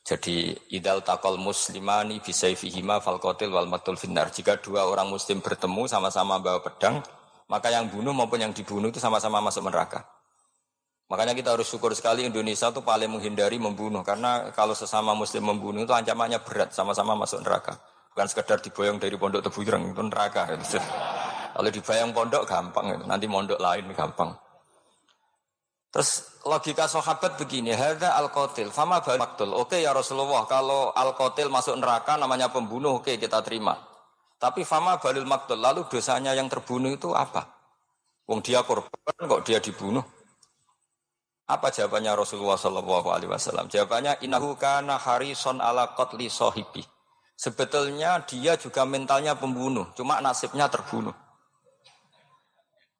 Jadi 0.00 0.56
idal 0.72 1.04
takol 1.04 1.36
muslimani 1.36 2.18
bisaifihima 2.24 2.98
fal 3.04 3.20
qatil 3.20 3.52
wal 3.52 3.68
matul 3.68 3.94
finnar. 4.00 4.32
Jika 4.32 4.58
dua 4.58 4.88
orang 4.88 5.12
muslim 5.12 5.44
bertemu 5.44 5.86
sama-sama 5.86 6.40
bawa 6.40 6.64
pedang, 6.64 7.04
maka 7.50 7.66
yang 7.74 7.90
bunuh 7.90 8.14
maupun 8.14 8.38
yang 8.38 8.54
dibunuh 8.54 8.94
itu 8.94 9.02
sama-sama 9.02 9.42
masuk 9.42 9.66
neraka. 9.66 10.06
Makanya 11.10 11.34
kita 11.34 11.58
harus 11.58 11.66
syukur 11.66 11.90
sekali 11.98 12.22
Indonesia 12.22 12.70
itu 12.70 12.86
paling 12.86 13.10
menghindari 13.10 13.58
membunuh 13.58 14.06
karena 14.06 14.54
kalau 14.54 14.78
sesama 14.78 15.10
muslim 15.10 15.42
membunuh 15.42 15.82
itu 15.82 15.90
ancamannya 15.90 16.38
berat 16.46 16.70
sama-sama 16.70 17.18
masuk 17.18 17.42
neraka. 17.42 17.82
Bukan 18.14 18.26
sekedar 18.30 18.62
diboyong 18.62 19.02
dari 19.02 19.18
pondok 19.18 19.42
tebu 19.42 19.66
itu 19.66 20.02
neraka. 20.06 20.46
Kalau 21.50 21.66
dibayang 21.66 22.14
pondok 22.14 22.46
gampang, 22.46 23.10
nanti 23.10 23.26
mondok 23.26 23.58
lain 23.58 23.90
gampang. 23.90 24.30
Terus 25.90 26.38
logika 26.46 26.86
sahabat 26.86 27.34
begini, 27.34 27.74
hadza 27.74 28.14
al-qatil, 28.14 28.70
fama 28.70 29.02
bal 29.02 29.18
maktul. 29.18 29.50
Oke 29.58 29.82
ya 29.82 29.90
Rasulullah, 29.90 30.46
kalau 30.46 30.94
al-qatil 30.94 31.50
masuk 31.50 31.74
neraka 31.82 32.14
namanya 32.14 32.46
pembunuh, 32.54 33.02
oke 33.02 33.18
kita 33.18 33.42
terima. 33.42 33.89
Tapi 34.40 34.64
fama 34.64 34.96
balil 34.96 35.28
maktul, 35.28 35.60
lalu 35.60 35.84
dosanya 35.84 36.32
yang 36.32 36.48
terbunuh 36.48 36.96
itu 36.96 37.12
apa? 37.12 37.44
Wong 38.24 38.40
dia 38.40 38.64
korban 38.64 38.88
kok 39.20 39.44
dia 39.44 39.60
dibunuh? 39.60 40.00
Apa 41.44 41.68
jawabannya 41.68 42.14
Rasulullah 42.16 42.56
Shallallahu 42.56 43.08
Alaihi? 43.12 43.36
Jawabannya 43.68 44.24
inahu 44.24 44.56
kana 44.56 44.96
harison 44.96 45.60
ala 45.60 45.92
qatli 45.92 46.32
sohibi. 46.32 46.80
Sebetulnya 47.36 48.24
dia 48.24 48.56
juga 48.56 48.88
mentalnya 48.88 49.36
pembunuh, 49.36 49.92
cuma 49.92 50.24
nasibnya 50.24 50.72
terbunuh. 50.72 51.12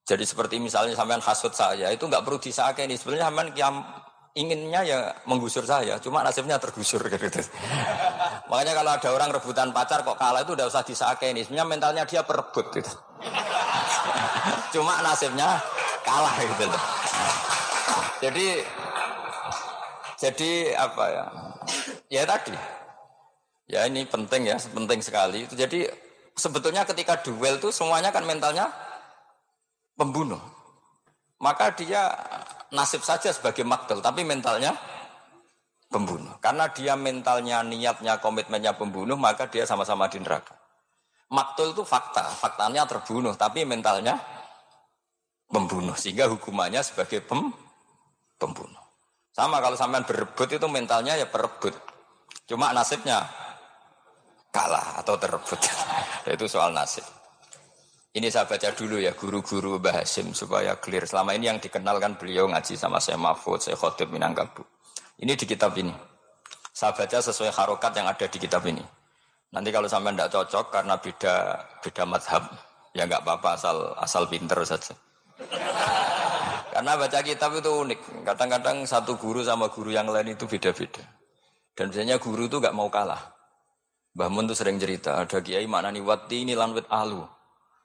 Jadi 0.05 0.25
seperti 0.27 0.59
misalnya 0.59 0.99
sampean 0.99 1.23
hasut 1.23 1.55
saya, 1.55 1.89
itu 1.95 2.05
nggak 2.05 2.21
perlu 2.27 2.43
disakeni. 2.43 2.99
Sebenarnya 2.99 3.31
sampean 3.31 3.49
yang 3.55 3.75
inginnya 4.35 4.81
ya 4.83 4.99
menggusur 5.31 5.63
saya, 5.63 6.03
cuma 6.03 6.27
nasibnya 6.27 6.59
tergusur 6.59 7.01
gitu. 7.07 7.41
Makanya 8.51 8.75
kalau 8.75 8.91
ada 8.91 9.09
orang 9.15 9.31
rebutan 9.31 9.71
pacar 9.71 10.03
kok 10.03 10.19
kalah 10.19 10.43
itu 10.43 10.59
udah 10.59 10.67
usah 10.67 10.83
disakeni. 10.83 11.47
Sebenarnya 11.47 11.71
mentalnya 11.71 12.03
dia 12.03 12.27
perebut 12.27 12.67
gitu. 12.75 12.91
cuma 14.75 14.99
nasibnya 15.07 15.63
kalah 16.03 16.35
gitu 16.43 16.67
loh. 16.67 16.83
Jadi 18.19 18.47
jadi 20.19 20.51
apa 20.75 21.05
ya? 21.09 21.25
Ya 22.11 22.23
tadi. 22.27 22.53
Ya 23.71 23.87
ini 23.87 24.03
penting 24.03 24.51
ya, 24.51 24.59
penting 24.59 24.99
sekali. 24.99 25.47
Jadi 25.47 25.87
sebetulnya 26.35 26.83
ketika 26.83 27.23
duel 27.23 27.63
itu 27.63 27.71
semuanya 27.71 28.11
kan 28.11 28.27
mentalnya 28.27 28.67
pembunuh. 29.95 30.43
Maka 31.39 31.71
dia 31.79 32.11
nasib 32.75 33.07
saja 33.07 33.31
sebagai 33.31 33.63
maktel, 33.63 34.03
tapi 34.03 34.27
mentalnya 34.27 34.75
pembunuh. 35.91 36.39
Karena 36.39 36.71
dia 36.71 36.95
mentalnya, 36.95 37.67
niatnya, 37.67 38.23
komitmennya 38.23 38.79
pembunuh, 38.79 39.19
maka 39.19 39.51
dia 39.51 39.67
sama-sama 39.67 40.07
di 40.07 40.23
neraka. 40.23 40.55
Maktul 41.31 41.75
itu 41.75 41.83
fakta, 41.83 42.27
faktanya 42.31 42.87
terbunuh, 42.87 43.35
tapi 43.35 43.67
mentalnya 43.67 44.19
pembunuh. 45.51 45.95
Sehingga 45.99 46.31
hukumannya 46.31 46.81
sebagai 46.87 47.21
pem, 47.27 47.51
pembunuh. 48.39 48.79
Sama 49.31 49.63
kalau 49.63 49.79
sampean 49.79 50.07
berebut 50.07 50.49
itu 50.51 50.67
mentalnya 50.67 51.15
ya 51.19 51.27
perebut. 51.27 51.75
Cuma 52.51 52.75
nasibnya 52.75 53.27
kalah 54.51 55.03
atau 55.03 55.15
terebut. 55.19 55.59
itu 56.35 56.47
soal 56.51 56.75
nasib. 56.75 57.07
Ini 58.11 58.27
saya 58.27 58.43
baca 58.43 58.75
dulu 58.75 58.99
ya 58.99 59.15
guru-guru 59.15 59.79
Mbah 59.79 60.03
Hasim 60.03 60.35
supaya 60.35 60.75
clear. 60.83 61.07
Selama 61.07 61.31
ini 61.31 61.47
yang 61.47 61.63
dikenalkan 61.63 62.19
beliau 62.19 62.51
ngaji 62.51 62.75
sama 62.75 62.99
saya 62.99 63.15
Mahfud, 63.15 63.63
saya 63.63 63.79
Khotib 63.79 64.11
Minangkabau. 64.11 64.67
Ini 65.21 65.37
di 65.37 65.45
kitab 65.45 65.77
ini. 65.77 65.93
Saya 66.73 66.97
baca 66.97 67.21
sesuai 67.21 67.53
harokat 67.53 67.93
yang 67.93 68.09
ada 68.09 68.25
di 68.25 68.39
kitab 68.41 68.65
ini. 68.65 68.81
Nanti 69.53 69.69
kalau 69.69 69.85
sampai 69.85 70.17
tidak 70.17 70.33
cocok 70.33 70.67
karena 70.73 70.95
beda 70.97 71.35
beda 71.85 72.03
madhab, 72.09 72.49
ya 72.97 73.05
nggak 73.05 73.21
apa-apa 73.21 73.49
asal 73.53 73.77
asal 74.01 74.25
pinter 74.31 74.57
saja. 74.65 74.97
Karena 76.73 76.95
baca 76.95 77.19
kitab 77.21 77.51
itu 77.59 77.67
unik. 77.67 78.23
Kadang-kadang 78.23 78.87
satu 78.87 79.19
guru 79.19 79.43
sama 79.43 79.67
guru 79.69 79.91
yang 79.91 80.07
lain 80.07 80.39
itu 80.39 80.47
beda-beda. 80.47 81.03
Dan 81.75 81.91
biasanya 81.91 82.23
guru 82.23 82.47
itu 82.47 82.63
nggak 82.63 82.73
mau 82.73 82.87
kalah. 82.87 83.19
Mbah 84.15 84.31
Mun 84.31 84.47
tuh 84.47 84.55
sering 84.55 84.79
cerita, 84.79 85.19
ada 85.19 85.43
kiai 85.43 85.67
maknani 85.67 85.99
wati 85.99 86.47
ini 86.47 86.55
lanwit 86.55 86.87
alu. 86.87 87.27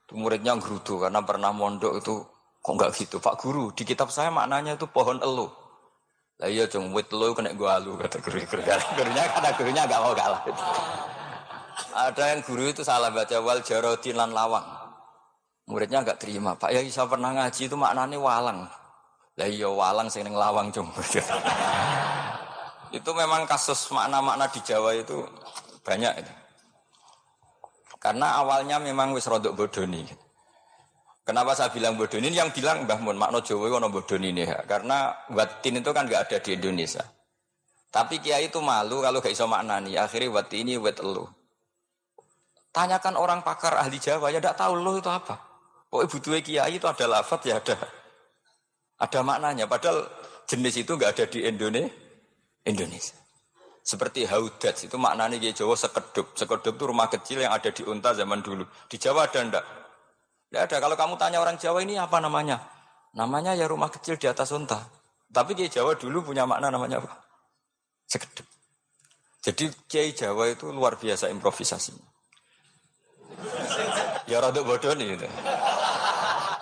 Itu 0.06 0.14
muridnya 0.14 0.54
gerudu 0.62 1.02
karena 1.02 1.18
pernah 1.26 1.50
mondok 1.50 1.98
itu 1.98 2.14
kok 2.62 2.72
nggak 2.78 2.90
gitu 2.94 3.16
Pak 3.18 3.42
Guru 3.42 3.74
di 3.74 3.82
kitab 3.82 4.10
saya 4.14 4.30
maknanya 4.30 4.78
itu 4.78 4.86
pohon 4.86 5.18
elu. 5.18 5.65
Lah 6.36 6.52
iya 6.52 6.68
cung 6.68 6.92
wit 6.92 7.08
elu 7.08 7.32
kena 7.32 7.56
gua 7.56 7.80
alu 7.80 7.96
kata 7.96 8.20
guru 8.20 8.44
guru 8.44 8.60
gurunya 8.68 9.24
kata 9.24 9.56
gurunya 9.56 9.82
nggak 9.88 10.00
mau 10.04 10.12
kalah. 10.12 10.44
Ada 11.96 12.36
yang 12.36 12.40
guru 12.44 12.68
itu 12.68 12.84
salah 12.84 13.08
baca 13.08 13.40
wal 13.40 13.64
jarodin 13.64 14.20
lan 14.20 14.36
lawang. 14.36 14.64
Muridnya 15.64 16.04
nggak 16.04 16.20
terima. 16.20 16.52
Pak 16.52 16.76
ya 16.76 16.84
saya 16.92 17.08
pernah 17.08 17.32
ngaji 17.32 17.72
itu 17.72 17.76
maknanya 17.76 18.20
walang. 18.20 18.68
Lah 19.36 19.48
iya 19.48 19.68
walang 19.68 20.12
sing 20.12 20.28
lawang 20.28 20.68
cung. 20.68 20.92
itu 22.96 23.10
memang 23.12 23.48
kasus 23.48 23.88
makna-makna 23.92 24.46
di 24.52 24.60
Jawa 24.60 24.92
itu 24.92 25.24
banyak 25.84 26.20
itu. 26.20 26.32
Karena 27.96 28.44
awalnya 28.44 28.76
memang 28.76 29.16
wis 29.16 29.24
rodok 29.24 29.56
bodoni. 29.56 30.04
Kenapa 31.26 31.58
saya 31.58 31.74
bilang 31.74 31.98
bodoni? 31.98 32.30
Yang 32.30 32.62
bilang 32.62 32.86
Mbah 32.86 33.02
Mun 33.02 33.18
makna 33.18 33.42
Jawa 33.42 33.82
ono 33.82 33.90
bodoni 33.90 34.30
nih. 34.30 34.62
Karena 34.62 35.10
watin 35.34 35.82
itu 35.82 35.90
kan 35.90 36.06
nggak 36.06 36.30
ada 36.30 36.38
di 36.38 36.54
Indonesia. 36.54 37.02
Tapi 37.90 38.22
kiai 38.22 38.46
itu 38.46 38.62
malu 38.62 39.02
kalau 39.02 39.18
gak 39.18 39.34
iso 39.34 39.50
maknani. 39.50 39.98
Akhirnya 39.98 40.30
wati 40.30 40.62
ini 40.62 40.78
wet 40.78 41.02
elu. 41.02 41.26
Tanyakan 42.70 43.18
orang 43.18 43.40
pakar 43.42 43.74
ahli 43.74 43.98
Jawa 43.98 44.30
ya 44.30 44.38
tidak 44.38 44.54
tahu 44.54 44.78
lo 44.78 45.02
itu 45.02 45.10
apa. 45.10 45.34
Oh 45.90 46.04
ibu 46.04 46.14
tua 46.22 46.38
kiai 46.38 46.78
itu 46.78 46.86
ada 46.86 47.08
lafat 47.10 47.40
ya 47.48 47.58
ada 47.58 47.74
ada 49.02 49.18
maknanya. 49.26 49.66
Padahal 49.66 50.06
jenis 50.46 50.78
itu 50.78 50.94
nggak 50.94 51.10
ada 51.10 51.24
di 51.26 51.42
Indonesia. 51.42 53.18
Seperti 53.82 54.30
haudat 54.30 54.78
itu 54.78 54.94
maknanya 54.94 55.42
di 55.42 55.50
Jawa 55.50 55.74
sekedup. 55.74 56.38
Sekedup 56.38 56.78
itu 56.78 56.84
rumah 56.86 57.10
kecil 57.10 57.42
yang 57.42 57.50
ada 57.50 57.74
di 57.74 57.82
unta 57.82 58.14
zaman 58.14 58.46
dulu. 58.46 58.62
Di 58.86 58.94
Jawa 58.94 59.26
ada 59.26 59.42
ndak? 59.42 59.85
Tidak 60.50 60.62
ada. 60.62 60.76
Kalau 60.78 60.96
kamu 60.96 61.14
tanya 61.18 61.38
orang 61.42 61.58
Jawa 61.58 61.82
ini 61.82 61.98
apa 61.98 62.22
namanya? 62.22 62.62
Namanya 63.16 63.56
ya 63.56 63.66
rumah 63.66 63.90
kecil 63.90 64.20
di 64.20 64.28
atas 64.28 64.52
unta. 64.52 64.78
Tapi 65.32 65.58
di 65.58 65.66
Jawa 65.66 65.98
dulu 65.98 66.32
punya 66.32 66.46
makna 66.46 66.70
namanya 66.70 67.02
apa? 67.02 67.12
Sekedup. 68.06 68.46
Jadi 69.42 69.70
Kiai 69.86 70.10
Jawa 70.14 70.50
itu 70.50 70.70
luar 70.70 70.98
biasa 70.98 71.30
improvisasinya. 71.30 72.14
ya 74.26 74.42
rada 74.42 74.58
bodoni 74.62 75.06
itu. 75.14 75.28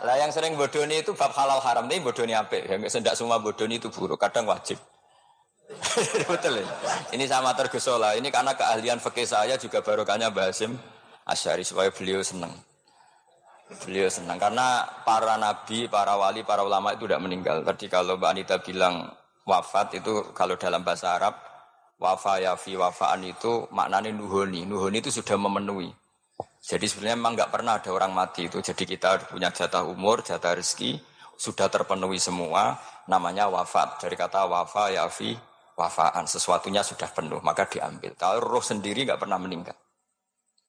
Lah 0.05 0.17
yang 0.21 0.29
sering 0.29 0.53
bodoni 0.53 1.01
itu 1.01 1.17
bab 1.17 1.33
halal 1.33 1.65
haram 1.65 1.89
ini 1.89 2.05
bodoni 2.05 2.37
apa? 2.37 2.61
Yang 2.61 3.01
tidak 3.01 3.17
semua 3.17 3.41
bodoni 3.41 3.81
itu 3.81 3.89
buruk, 3.89 4.21
kadang 4.21 4.45
wajib. 4.45 4.77
Betul 6.29 6.61
ya? 6.61 6.67
Ini 7.17 7.25
sama 7.25 7.57
tergesola. 7.57 8.13
Ini 8.21 8.29
karena 8.29 8.53
keahlian 8.53 9.01
fakih 9.01 9.25
saya 9.25 9.57
juga 9.57 9.81
barokahnya 9.81 10.29
Basim 10.29 10.77
Asyari 11.25 11.65
supaya 11.65 11.89
beliau 11.89 12.21
senang. 12.21 12.53
Beliau 13.65 14.13
senang 14.13 14.37
karena 14.37 14.85
para 15.09 15.41
nabi, 15.41 15.89
para 15.89 16.21
wali, 16.21 16.45
para 16.45 16.61
ulama 16.61 16.93
itu 16.93 17.09
tidak 17.09 17.25
meninggal. 17.25 17.65
Tadi 17.65 17.89
kalau 17.89 18.21
Mbak 18.21 18.31
Anita 18.37 18.57
bilang 18.61 19.09
wafat 19.49 19.97
itu 19.97 20.33
kalau 20.37 20.61
dalam 20.61 20.85
bahasa 20.85 21.17
Arab 21.17 21.33
wafa 21.97 22.45
ya 22.45 22.53
fi 22.61 22.77
wafaan 22.77 23.25
itu 23.25 23.65
maknanya 23.73 24.13
nuhoni. 24.13 24.69
Nuhoni 24.69 25.01
itu 25.01 25.09
sudah 25.09 25.41
memenuhi. 25.41 25.89
Jadi 26.65 26.85
sebenarnya 26.89 27.17
memang 27.17 27.33
nggak 27.41 27.51
pernah 27.53 27.81
ada 27.81 27.89
orang 27.89 28.13
mati 28.13 28.53
itu. 28.53 28.61
Jadi 28.61 28.85
kita 28.85 29.33
punya 29.33 29.49
jatah 29.49 29.85
umur, 29.85 30.21
jatah 30.21 30.61
rezeki 30.61 31.01
sudah 31.41 31.73
terpenuhi 31.73 32.21
semua. 32.21 32.77
Namanya 33.09 33.49
wafat. 33.49 34.01
Dari 34.01 34.17
kata 34.17 34.45
wafa 34.45 34.93
ya 34.93 35.09
fi 35.09 35.33
wafaan. 35.77 36.29
Sesuatunya 36.29 36.85
sudah 36.85 37.09
penuh 37.09 37.41
maka 37.41 37.65
diambil. 37.65 38.13
Kalau 38.17 38.45
roh 38.45 38.65
sendiri 38.65 39.09
nggak 39.09 39.21
pernah 39.25 39.41
meninggal. 39.41 39.77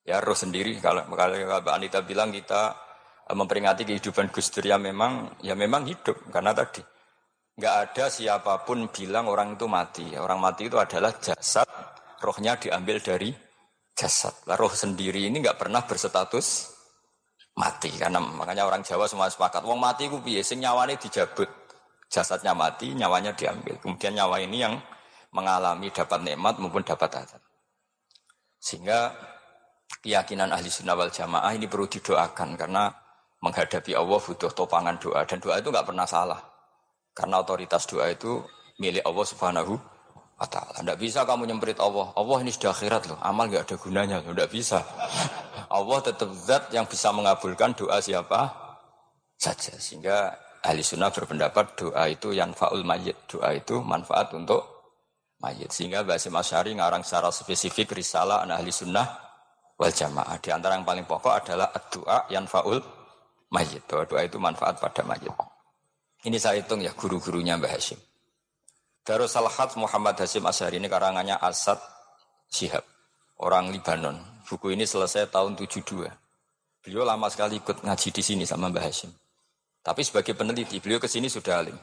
Ya 0.08 0.24
roh 0.24 0.38
sendiri 0.38 0.80
kalau 0.80 1.04
kalau 1.12 1.36
Anita 1.74 2.00
bilang 2.06 2.30
kita 2.30 2.85
memperingati 3.34 3.88
kehidupan 3.90 4.30
Gus 4.30 4.54
Dur 4.54 4.70
ya 4.70 4.78
memang 4.78 5.42
ya 5.42 5.58
memang 5.58 5.90
hidup 5.90 6.30
karena 6.30 6.54
tadi 6.54 6.86
nggak 7.56 7.76
ada 7.90 8.06
siapa 8.12 8.62
pun 8.68 8.92
bilang 8.92 9.32
orang 9.32 9.56
itu 9.56 9.66
mati. 9.66 10.06
Orang 10.20 10.44
mati 10.44 10.68
itu 10.68 10.76
adalah 10.76 11.16
jasad, 11.18 11.66
rohnya 12.22 12.60
diambil 12.60 13.00
dari 13.00 13.32
jasad. 13.96 14.36
Lah 14.46 14.60
roh 14.60 14.70
sendiri 14.70 15.26
ini 15.26 15.40
nggak 15.40 15.58
pernah 15.58 15.82
berstatus 15.88 16.76
mati 17.56 17.88
karena 17.96 18.20
makanya 18.20 18.68
orang 18.68 18.84
Jawa 18.84 19.08
semua 19.08 19.32
sepakat 19.32 19.64
wong 19.64 19.80
mati 19.80 20.12
ku 20.12 20.20
piye 20.20 20.44
nyawane 20.44 21.00
dijabut. 21.00 21.48
Jasadnya 22.06 22.54
mati, 22.54 22.94
nyawanya 22.94 23.34
diambil. 23.34 23.82
Kemudian 23.82 24.14
nyawa 24.14 24.38
ini 24.38 24.62
yang 24.62 24.78
mengalami 25.34 25.90
dapat 25.90 26.22
nikmat 26.22 26.62
maupun 26.62 26.86
dapat 26.86 27.26
azab. 27.26 27.42
Sehingga 28.62 29.12
keyakinan 30.06 30.54
ahli 30.54 30.70
sunnah 30.70 30.94
wal 30.94 31.10
jamaah 31.10 31.52
ini 31.58 31.66
perlu 31.66 31.90
didoakan 31.90 32.56
karena 32.56 32.94
menghadapi 33.46 33.94
Allah 33.94 34.18
butuh 34.18 34.50
topangan 34.50 34.98
doa 34.98 35.22
dan 35.30 35.38
doa 35.38 35.62
itu 35.62 35.70
nggak 35.70 35.86
pernah 35.86 36.10
salah. 36.10 36.42
Karena 37.14 37.46
otoritas 37.46 37.86
doa 37.86 38.10
itu 38.10 38.42
milik 38.82 39.06
Allah 39.06 39.26
Subhanahu 39.30 39.74
wa 40.36 40.48
taala. 40.50 40.82
Tidak 40.82 40.98
bisa 41.00 41.24
kamu 41.24 41.48
nyemprit 41.48 41.80
Allah. 41.80 42.12
Allah 42.18 42.38
ini 42.44 42.52
sudah 42.52 42.74
akhirat 42.74 43.08
loh. 43.08 43.20
Amal 43.24 43.48
nggak 43.48 43.70
ada 43.70 43.76
gunanya 43.80 44.16
loh. 44.20 44.34
Tidak 44.34 44.50
bisa. 44.52 44.82
Allah 45.78 46.00
tetap 46.04 46.30
zat 46.36 46.74
yang 46.76 46.90
bisa 46.90 47.14
mengabulkan 47.16 47.72
doa 47.78 48.02
siapa 48.04 48.52
saja. 49.40 49.78
Sehingga 49.80 50.36
ahli 50.66 50.82
sunnah 50.84 51.14
berpendapat 51.14 51.78
doa 51.80 52.04
itu 52.10 52.36
yang 52.36 52.52
faul 52.52 52.84
mayit. 52.84 53.16
Doa 53.32 53.56
itu 53.56 53.80
manfaat 53.80 54.36
untuk 54.36 54.92
mayit. 55.40 55.72
Sehingga 55.72 56.04
Basim 56.04 56.36
Asyari 56.36 56.76
ngarang 56.76 57.06
secara 57.08 57.32
spesifik 57.32 57.96
risalah 57.96 58.44
an 58.44 58.52
ahli 58.52 58.76
sunnah 58.76 59.08
wal 59.80 59.94
jamaah. 59.94 60.36
Di 60.44 60.52
antara 60.52 60.76
yang 60.76 60.84
paling 60.84 61.08
pokok 61.08 61.32
adalah 61.32 61.72
doa 61.88 62.28
yang 62.28 62.44
faul 62.44 63.05
mayit. 63.52 63.84
Doa, 63.86 64.06
doa 64.06 64.22
itu 64.26 64.38
manfaat 64.42 64.80
pada 64.80 65.02
mayit. 65.06 65.32
Ini 66.26 66.38
saya 66.42 66.58
hitung 66.58 66.82
ya 66.82 66.90
guru-gurunya 66.98 67.54
Mbah 67.60 67.70
Hashim. 67.70 68.02
Darus 69.06 69.38
Salhat 69.38 69.78
Muhammad 69.78 70.18
Hashim 70.18 70.42
Asyari 70.50 70.82
ini 70.82 70.90
karangannya 70.90 71.38
Asad 71.38 71.78
Syihab, 72.50 72.82
orang 73.38 73.70
Libanon. 73.70 74.18
Buku 74.50 74.74
ini 74.74 74.90
selesai 74.90 75.30
tahun 75.30 75.54
72. 75.54 76.10
Beliau 76.82 77.06
lama 77.06 77.30
sekali 77.30 77.62
ikut 77.62 77.86
ngaji 77.86 78.10
di 78.10 78.24
sini 78.26 78.44
sama 78.46 78.70
Mbah 78.74 78.82
Hashim. 78.82 79.14
Tapi 79.86 80.02
sebagai 80.02 80.34
peneliti, 80.34 80.82
beliau 80.82 80.98
ke 80.98 81.06
sini 81.06 81.30
sudah 81.30 81.62
alim. 81.62 81.78